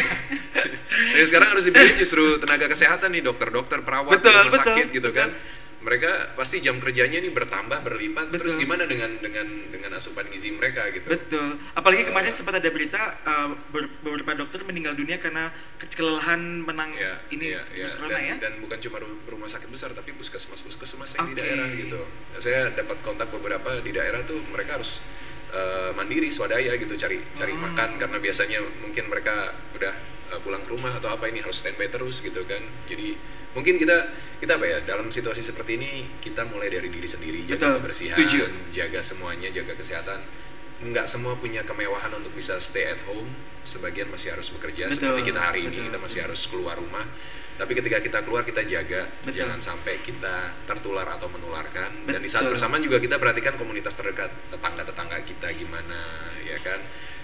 [1.19, 5.11] Jadi sekarang harus dibeli justru tenaga kesehatan nih, dokter-dokter, perawat Betul, rumah betul, sakit gitu
[5.11, 5.19] betul.
[5.19, 5.29] kan.
[5.81, 8.29] Mereka pasti jam kerjanya nih bertambah, berlipat.
[8.31, 8.61] Terus Betul.
[8.61, 11.09] gimana dengan dengan dengan asupan gizi mereka gitu?
[11.09, 11.57] Betul.
[11.73, 16.93] Apalagi kemarin sempat ada berita uh, ber- beberapa dokter meninggal dunia karena ke- kelelahan menang
[16.93, 17.65] Ya, ini ya.
[17.67, 18.35] virus corona dan, ya.
[18.39, 21.41] dan bukan cuma ru- rumah sakit besar tapi puskesmas puskesmas yang di Oke.
[21.41, 22.01] daerah gitu
[22.37, 25.01] saya dapat kontak beberapa di daerah tuh mereka harus
[25.49, 27.59] eh, mandiri swadaya gitu cari cari Oh.
[27.59, 29.95] makan karena biasanya mungkin mereka udah
[30.39, 33.19] pulang ke rumah atau apa ini harus standby terus gitu kan jadi
[33.51, 33.97] mungkin kita
[34.39, 35.91] kita apa ya dalam situasi seperti ini
[36.23, 38.41] kita mulai dari diri sendiri Betul, jaga kebersihan setuju.
[38.71, 40.23] jaga semuanya jaga kesehatan
[40.81, 43.29] nggak semua punya kemewahan untuk bisa stay at home
[43.67, 46.27] sebagian masih harus bekerja Betul, seperti kita hari ini betul, kita masih betul.
[46.31, 47.07] harus keluar rumah
[47.61, 49.37] tapi ketika kita keluar kita jaga Betul.
[49.37, 52.57] jangan sampai kita tertular atau menularkan dan di saat Betul.
[52.57, 56.81] bersamaan juga kita perhatikan komunitas terdekat tetangga-tetangga kita gimana ya kan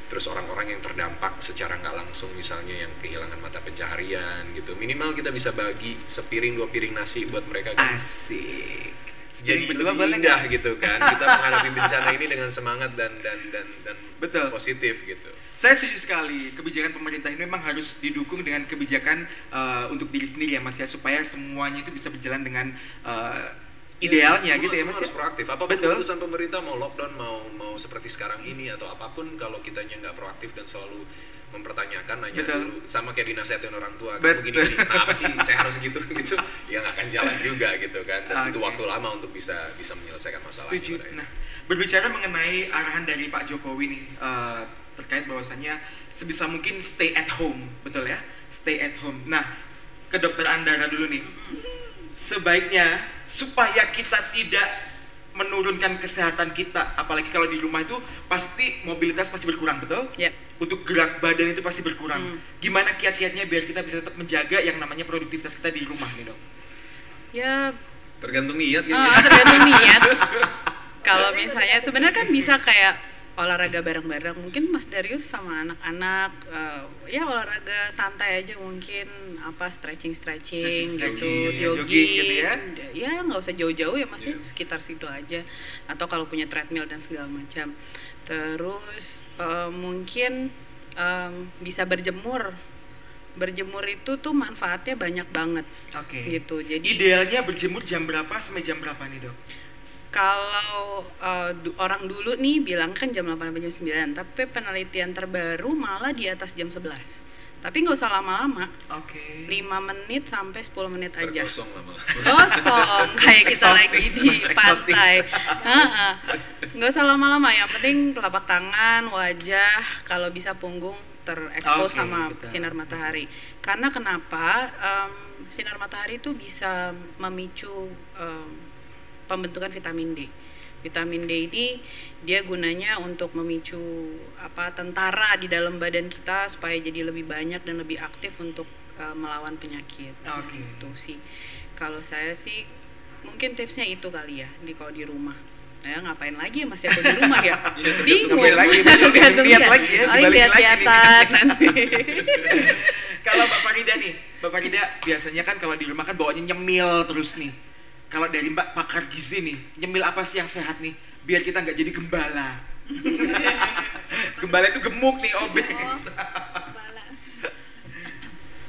[0.07, 5.35] terus orang-orang yang terdampak secara nggak langsung misalnya yang kehilangan mata pencaharian gitu minimal kita
[5.35, 8.95] bisa bagi sepiring dua piring nasi buat mereka kan Asik.
[9.42, 13.66] jadi berdua boleh indah gitu kan kita menghadapi bencana ini dengan semangat dan dan dan
[13.83, 14.49] dan Betul.
[14.49, 16.53] positif gitu Saya setuju sekali.
[16.53, 20.85] Kebijakan pemerintah ini memang harus didukung dengan kebijakan uh, untuk diri sendiri ya Mas ya
[20.85, 23.57] supaya semuanya itu bisa berjalan dengan uh,
[23.98, 24.96] idealnya Semua- gitu ya Mas.
[24.96, 25.16] harus ya?
[25.16, 25.80] proaktif Betul.
[25.90, 30.14] keputusan pemerintah mau lockdown mau mau seperti sekarang ini atau apa pun kalau kitanya nggak
[30.14, 31.04] proaktif dan selalu
[31.46, 32.59] mempertanyakan nanya Betul.
[32.61, 34.66] dulu sama kayak dinasihatin orang tua kamu gini Betul.
[34.66, 36.35] gini kenapa sih saya harus gitu gitu
[36.66, 38.66] ya nggak akan jalan juga gitu kan dan butuh Oke.
[38.68, 40.92] waktu lama untuk bisa bisa menyelesaikan masalah Setuju.
[40.98, 41.28] pada Nah,
[41.64, 44.61] berbicara mengenai arahan dari Pak Jokowi nih eh,
[44.96, 45.76] terkait bahwasannya
[46.09, 48.16] sebisa mungkin stay at home, betul ya?
[48.48, 49.20] Stay at home.
[49.24, 49.44] Nah,
[50.09, 51.20] ke dokter Andara dulu nih.
[52.16, 54.68] Sebaiknya supaya kita tidak
[55.37, 60.09] menurunkan kesehatan kita, apalagi kalau di rumah itu pasti mobilitas pasti berkurang, betul?
[60.16, 60.33] Ya.
[60.57, 62.40] Untuk gerak badan itu pasti berkurang.
[62.40, 62.40] Hmm.
[62.57, 66.38] Gimana kiat-kiatnya biar kita bisa tetap menjaga yang namanya produktivitas kita di rumah nih, Dok?
[67.37, 67.76] Ya
[68.16, 69.20] tergantung niat gitu Ah, ya.
[69.20, 70.02] tergantung niat.
[71.09, 72.96] Kalau misalnya sebenarnya kan bisa kayak
[73.37, 74.37] olahraga bareng-bareng.
[74.40, 79.07] Mungkin Mas Darius sama anak-anak eh, ya olahraga santai aja mungkin
[79.44, 82.53] apa stretching-stretching gitu, Stretching, ya, jogging, jogging gitu ya.
[82.96, 84.42] Ya nggak usah jauh-jauh ya masih Iya.
[84.42, 85.44] sekitar situ aja.
[85.85, 87.77] Atau kalau punya treadmill dan segala macam.
[88.25, 90.49] Terus eh, mungkin
[90.96, 92.57] em, bisa berjemur.
[93.37, 96.25] Berjemur itu tuh manfaatnya banyak banget Oke.
[96.25, 96.64] gitu.
[96.64, 99.37] Jadi Idealnya berjemur jam berapa sampai jam berapa nih, Dok?
[100.17, 103.75] Kalau uh, du- orang dulu nih bilang kan jam 8 sampai jam
[104.17, 106.81] 9, tapi penelitian terbaru malah di atas jam 11.
[107.61, 109.45] Tapi nggak usah lama-lama, Oke.
[109.49, 109.51] 5
[109.91, 111.45] menit sampai 10 menit aja.
[111.45, 111.93] Tergosong lama
[112.25, 115.14] Gosong kayak kita lagi di pantai.
[115.67, 116.12] Heeh.
[116.79, 120.97] Nggak usah lama-lama, yang penting telapak tangan, wajah, kalau bisa punggung
[121.27, 122.47] terekspos Oke, sama betul.
[122.47, 123.27] sinar matahari.
[123.59, 124.71] Karena kenapa?
[124.79, 125.12] Em,
[125.51, 128.66] sinar matahari itu bisa memicu em,
[129.27, 130.31] pembentukan vitamin D.
[130.87, 131.66] Vitamin D ini
[132.22, 133.79] dia gunanya untuk memicu
[134.39, 138.66] apa tentara di dalam badan kita supaya jadi lebih banyak dan lebih aktif untuk
[138.99, 140.14] eh, melawan penyakit.
[140.22, 140.59] Oke.
[140.59, 141.18] Itu sih.
[141.74, 142.64] Kalau saya sih
[143.27, 145.35] mungkin tipsnya itu kali ya di kalau di rumah.
[145.87, 147.55] Ya ngapain lagi ya masih aku di rumah ya?
[147.79, 148.43] Iya, Bingung.
[148.43, 148.77] ngapain lagi,
[149.47, 151.66] lihat lagi ya, nih lihat-lihatan nanti.
[151.66, 151.87] Kalau
[153.27, 154.12] kalau Mbak Farida nih,
[154.43, 157.55] Mbak Farida biasanya kan kalau di rumah kan bawanya nyemil terus nih.
[158.07, 160.94] Kalau dari Mbak pakar gizi nih, nyemil apa sih yang sehat nih?
[161.26, 162.62] Biar kita nggak jadi gembala.
[164.40, 165.66] gembala itu gemuk nih, obes.
[165.82, 165.98] Oh.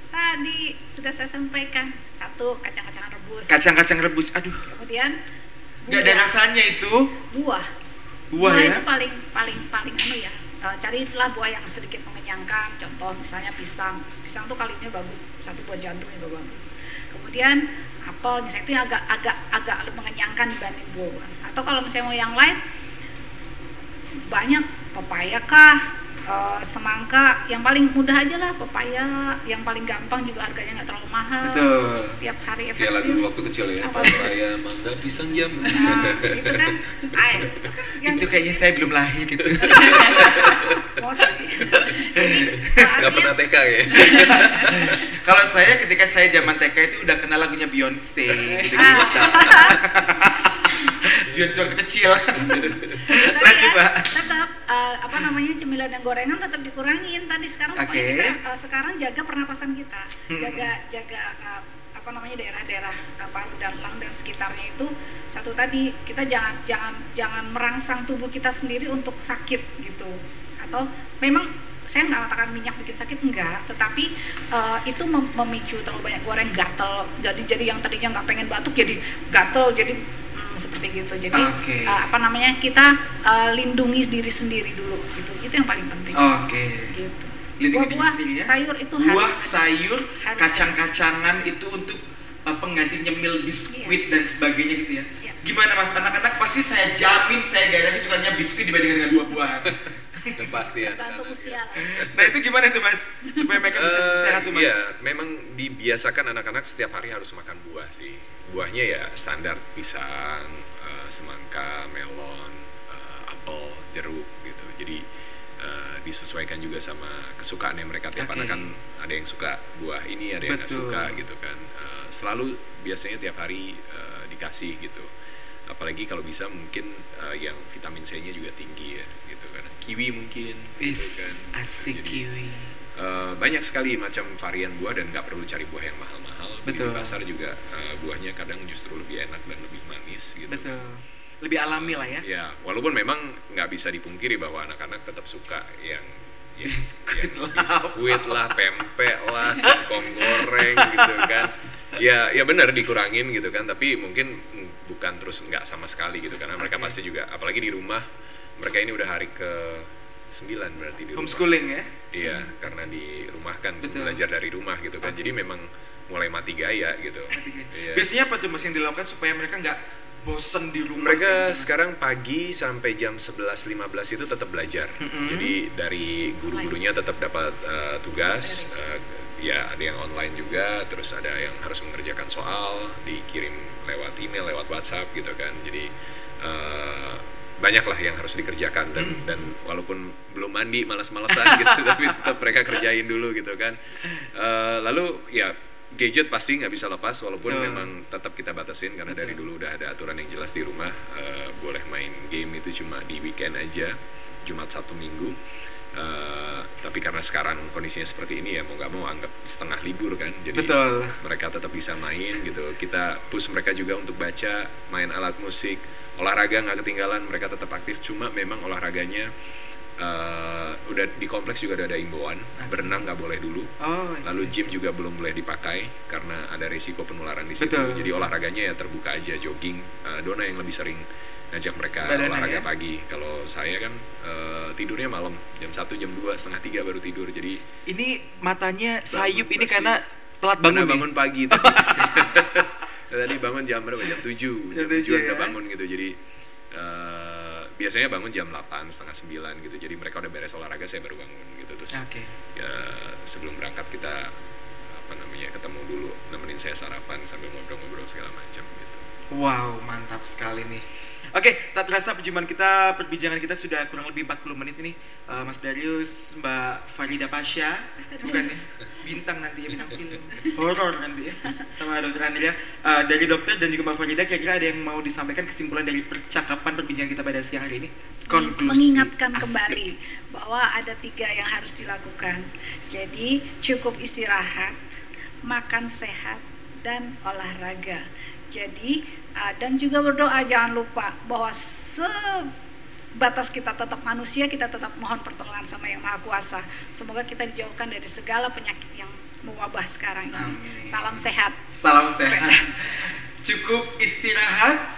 [0.09, 3.45] Tadi sudah saya sampaikan satu kacang-kacangan rebus.
[3.45, 5.21] Kacang-kacang rebus, aduh, Kemudian
[5.85, 6.93] nggak ada rasanya itu.
[7.37, 7.65] Buah.
[8.33, 8.73] Buah ya?
[8.73, 10.33] itu paling paling paling anu ya.
[10.57, 12.81] Eh, carilah buah yang sedikit mengenyangkan.
[12.81, 14.01] Contoh misalnya pisang.
[14.25, 15.29] Pisang tuh kalorinya bagus.
[15.37, 16.73] Satu buah jantung juga bagus.
[17.13, 17.69] Kemudian
[18.01, 21.29] apel misalnya itu yang agak agak agak mengenyangkan dibanding buah.
[21.45, 22.57] Atau kalau misalnya mau yang lain
[24.33, 24.63] banyak
[24.97, 25.96] pepaya kah
[26.27, 31.09] eh, semangka yang paling mudah aja lah pepaya yang paling gampang juga harganya nggak terlalu
[31.09, 32.03] mahal Betul.
[32.19, 33.99] tiap hari Kayak lagu efektif waktu kecil ya, Apa?
[34.03, 35.51] papaya, mangga, pisang jam.
[35.63, 36.73] nah, itu kan
[37.19, 39.43] ah, itu kan yang Itu kayaknya saya belum lahir gitu.
[41.07, 41.47] Masa sih
[42.75, 43.81] Gak pernah TK ya?
[45.27, 48.27] Kalau saya ketika saya zaman TK itu udah kenal lagunya Beyonce
[48.67, 48.77] gitu gitu.
[51.37, 52.09] Beyonce waktu kecil.
[53.37, 53.91] Lanjut, Mbak.
[54.09, 58.13] tetap eh, apa namanya cemilan dan gorengan tetap dikurangin tadi sekarang pokoknya Oke.
[58.17, 60.41] kita eh, sekarang jaga pernapasan kita Hmm.
[60.41, 61.61] jaga jaga eh,
[61.93, 62.95] apa namanya daerah-daerah
[63.29, 64.87] paru dan lung dan sekitarnya itu
[65.27, 70.09] satu tadi kita jangan jangan jangan merangsang tubuh kita sendiri untuk sakit gitu
[70.57, 71.45] atau memang
[71.83, 74.09] saya nggak mengatakan minyak bikin sakit enggak tetapi
[74.49, 78.73] eh, itu mem- memicu terlalu banyak goreng gatel jadi jadi yang tadinya nggak pengen batuk
[78.73, 78.97] jadi
[79.29, 79.93] gatel jadi
[80.57, 81.85] seperti gitu jadi Oke.
[81.85, 86.65] eh, apa namanya kita eh, lindungi diri sendiri dulu gitu itu yang paling penting Oke.
[86.97, 87.25] gitu
[87.57, 88.43] Lindungi diri buah-buah ya.
[88.45, 89.99] sayur itu Buah, harus sayur,
[90.37, 91.97] kacang-kacangan itu untuk
[92.45, 95.03] uh, pengganti nyemil biskuit dan sebagainya gitu ya.
[95.25, 95.31] Iya.
[95.41, 99.61] Gimana Mas anak-anak pasti saya jamin saya gak lagi sukanya biskuit dibandingkan dengan buah-buahan.
[100.35, 100.91] Yang pasti ya.
[100.91, 101.61] tergantung usia
[102.13, 103.01] nah itu gimana tuh Mas?
[103.31, 104.65] Supaya mereka bisa Eh, sehat tuh Mas.
[104.65, 108.17] Iya, memang dibiasakan anak-anak setiap hari harus makan buah sih.
[108.49, 110.47] Buahnya ya standar pisang,
[110.81, 112.51] eh, semangka, melon,
[112.89, 113.63] eh, apel,
[113.93, 114.65] jeruk gitu.
[114.79, 114.97] Jadi
[115.57, 118.09] eh, disesuaikan juga sama kesukaannya mereka.
[118.09, 118.37] Tiap Oke.
[118.37, 118.61] anak kan
[119.01, 121.57] ada yang suka buah ini, ada yang nggak suka gitu kan.
[121.57, 125.05] Eh, selalu biasanya tiap hari eh, dikasih gitu.
[125.67, 129.36] Apalagi kalau bisa mungkin eh, yang vitamin C-nya juga tinggi ya gitu.
[129.87, 131.63] Kiwi mungkin gitu Is kan.
[131.63, 132.47] asik Jadi, kiwi.
[132.97, 136.49] Eh, banyak sekali macam varian buah dan nggak perlu cari buah yang mahal-mahal.
[136.67, 136.91] Betul.
[136.91, 140.51] Di pasar juga eh, buahnya kadang justru lebih enak dan lebih manis gitu.
[140.51, 140.97] Betul.
[141.39, 142.21] Lebih alami lah ya.
[142.25, 146.03] Ya, walaupun memang nggak bisa dipungkiri bahwa anak-anak tetap suka yang
[146.57, 151.53] Biskuit yang lah, biskuit lah, pempek lah, singkong goreng gitu kan.
[152.01, 154.41] Ya, ya benar dikurangin gitu kan, tapi mungkin
[154.89, 156.89] bukan terus nggak sama sekali gitu karena mereka Oke.
[156.89, 158.01] pasti juga, apalagi di rumah
[158.57, 159.51] mereka ini udah hari ke
[160.27, 161.19] 9 berarti di rumah.
[161.23, 161.83] Homeschooling ya.
[162.11, 164.03] Iya, karena di rumah kan Betul.
[164.03, 165.11] belajar dari rumah gitu kan.
[165.15, 165.19] Oke.
[165.23, 165.59] Jadi memang
[166.07, 167.19] mulai mati gaya gitu.
[167.77, 167.93] Iya.
[167.95, 169.77] Biasanya apa tuh Mas yang dilakukan supaya mereka nggak
[170.27, 171.13] bosen di rumah?
[171.13, 171.63] Mereka Mas?
[171.63, 174.87] sekarang pagi sampai jam 11.15 itu tetap belajar.
[174.99, 175.27] Mm-mm.
[175.35, 178.67] Jadi dari guru-gurunya tetap dapat uh, tugas.
[178.75, 178.99] uh,
[179.37, 183.53] ya ada yang online juga, terus ada yang harus mengerjakan soal, dikirim
[183.85, 185.53] lewat email, lewat WhatsApp gitu kan.
[185.61, 185.87] Jadi
[186.41, 189.25] uh, banyak lah yang harus dikerjakan dan Hmm.
[189.25, 189.97] dan walaupun
[190.31, 193.73] belum mandi malas-malasan gitu tapi tetap mereka kerjain dulu gitu kan
[194.33, 195.49] Eh, lalu ya
[195.89, 197.65] gadget pasti nggak bisa lepas walaupun Betul.
[197.65, 199.41] memang tetap kita batasin karena dari Betul.
[199.41, 203.17] dulu udah ada aturan yang jelas di rumah eh, boleh main game itu cuma di
[203.17, 203.95] weekend aja
[204.43, 205.31] Jumat satu minggu
[205.97, 210.29] Eh, tapi karena sekarang kondisinya seperti ini ya mau nggak mau anggap setengah libur kan
[210.45, 211.09] jadi Betul.
[211.25, 212.77] mereka tetap bisa main gitu.
[212.77, 215.81] Kita push mereka juga untuk baca main alat musik
[216.21, 217.97] olahraga nggak ketinggalan mereka tetap aktif.
[218.05, 219.33] Cuma memang olahraganya
[219.97, 222.37] eh, udah di kompleks juga udah ada imbauan
[222.69, 223.65] berenang nggak boleh dulu.
[223.81, 227.73] Oh, lalu gym juga belum boleh dipakai karena ada resiko penularan di situ.
[227.73, 231.01] Betul, jadi olahraganya ya terbuka aja jogging Eh, Dona yang lebih sering
[231.47, 232.61] ngajak mereka Mbak Dona olahraga ya?
[232.61, 237.27] pagi kalau saya kan eh, tidurnya malam jam 1 jam 2 setengah tiga baru tidur
[237.29, 237.55] jadi
[237.87, 238.07] Ini
[238.39, 239.73] matanya sayup ini pasti.
[239.73, 239.93] karena
[240.37, 240.91] telat Karena bangun nih.
[240.91, 241.65] bangun pagi tadi.
[243.23, 244.03] tadi bangun jam berapa?
[244.03, 244.27] Jam 7.
[244.27, 245.17] Jam Jam 7 7 ya.
[245.25, 245.83] udah bangun gitu.
[245.87, 246.07] Jadi
[246.73, 249.75] eh, biasanya bangun jam 8, setengah 9 gitu.
[249.79, 251.73] Jadi mereka udah beres olahraga, saya baru bangun gitu.
[251.73, 252.21] Terus Oke.
[252.53, 252.69] ya
[253.23, 254.29] sebelum berangkat kita
[254.99, 258.97] apa namanya ketemu dulu nemenin saya sarapan sambil ngobrol-ngobrol segala macam gitu.
[259.35, 260.83] Wow, mantap sekali nih.
[261.35, 264.95] Oke, tak terasa perjumpaan kita, perbincangan kita sudah kurang lebih 40 menit ini.
[265.27, 267.75] Eh, Mas Darius, Mbak Farida Pasha,
[268.23, 268.57] bukan ya?
[269.03, 270.19] bintang nanti ya bintang film
[270.59, 271.33] horor nanti ya
[271.79, 272.51] sama dokter Andrea
[272.83, 276.71] Eh, dari dokter dan juga Mbak Farida kira-kira ada yang mau disampaikan kesimpulan dari percakapan
[276.79, 277.89] perbincangan kita pada siang hari ini
[278.27, 279.43] konklusi mengingatkan Asik.
[279.43, 279.87] kembali
[280.31, 282.47] bahwa ada tiga yang harus dilakukan.
[282.87, 284.75] Jadi cukup istirahat,
[285.43, 286.39] makan sehat,
[286.83, 288.07] dan olahraga.
[288.47, 289.03] Jadi
[289.35, 295.67] uh, dan juga berdoa jangan lupa bahwa sebatas kita tetap manusia kita tetap mohon pertolongan
[295.67, 296.63] sama yang maha kuasa.
[296.89, 299.09] Semoga kita dijauhkan dari segala penyakit yang
[299.43, 300.39] mewabah sekarang ini.
[300.39, 300.87] Amin.
[300.89, 302.51] Salam sehat, salam sehat
[303.47, 304.91] cukup istirahat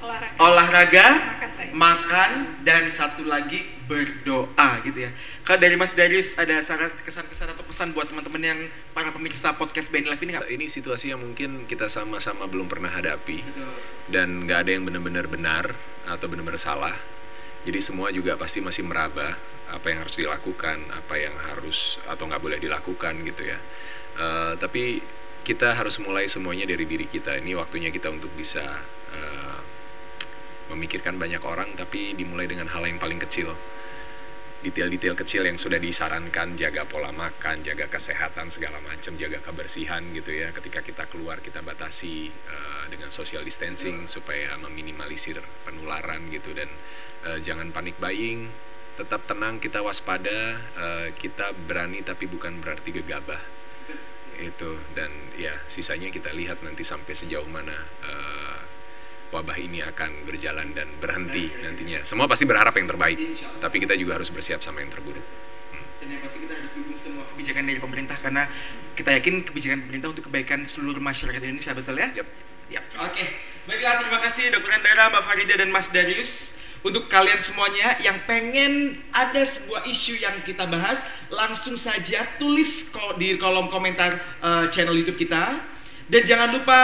[0.00, 1.70] olahraga, olahraga makan baik.
[1.76, 2.30] makan
[2.64, 5.10] dan satu lagi berdoa gitu ya.
[5.44, 8.60] Kalau dari Mas Darius ada syarat kesan-kesan atau pesan buat teman-teman yang
[8.96, 10.48] para pemirsa podcast BN Live ini nggak?
[10.48, 13.72] Ini situasi yang mungkin kita sama-sama belum pernah hadapi Betul.
[14.08, 15.64] dan nggak ada yang benar-benar benar
[16.06, 16.96] atau benar-benar salah.
[17.60, 19.36] Jadi semua juga pasti masih meraba
[19.68, 23.58] apa yang harus dilakukan, apa yang harus atau nggak boleh dilakukan gitu ya.
[24.16, 25.04] Eh, tapi
[25.40, 27.36] kita harus mulai semuanya dari diri kita.
[27.36, 28.64] Ini waktunya kita untuk bisa
[29.12, 29.58] eh,
[30.70, 33.52] memikirkan banyak orang, tapi dimulai dengan hal yang paling kecil.
[34.60, 40.36] Detail-detail kecil yang sudah disarankan, jaga pola makan, jaga kesehatan segala macam, jaga kebersihan gitu
[40.36, 40.52] ya.
[40.52, 46.68] Ketika kita keluar kita batasi eh, dengan social distancing supaya meminimalisir penularan gitu dan
[47.24, 48.52] eh, jangan panik buying,
[49.00, 53.60] tetap tenang kita waspada, eh, kita berani tapi bukan berarti gegabah
[54.40, 58.49] itu dan ya sisanya kita lihat nanti sampai sejauh mana eh,
[59.30, 62.02] wabah ini akan berjalan dan berhenti nantinya.
[62.02, 63.18] Semua pasti berharap yang terbaik,
[63.62, 65.22] tapi kita juga harus bersiap sama yang terburuk.
[66.02, 68.48] Dan yang pasti kita harus dukung semua kebijakan dari pemerintah karena
[68.96, 72.08] kita yakin kebijakan pemerintah untuk kebaikan seluruh masyarakat Indonesia betul ya?
[72.16, 72.28] Yap.
[72.70, 72.84] Yap.
[73.06, 73.24] Oke.
[73.68, 76.56] Baiklah, terima kasih Dokter Andara, Mbak Farida dan Mas Darius.
[76.80, 83.20] Untuk kalian semuanya yang pengen ada sebuah isu yang kita bahas, langsung saja tulis ko-
[83.20, 85.60] di kolom komentar eh, channel YouTube kita.
[86.08, 86.80] Dan jangan lupa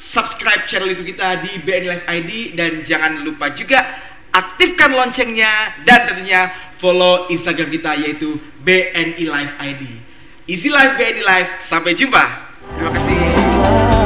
[0.00, 3.84] subscribe channel itu kita di BN Life ID dan jangan lupa juga
[4.32, 6.48] aktifkan loncengnya dan tentunya
[6.80, 9.82] follow Instagram kita yaitu BNI Life ID.
[10.48, 12.24] Easy Life BNI Life Sampai jumpa.
[12.80, 13.99] Terima kasih.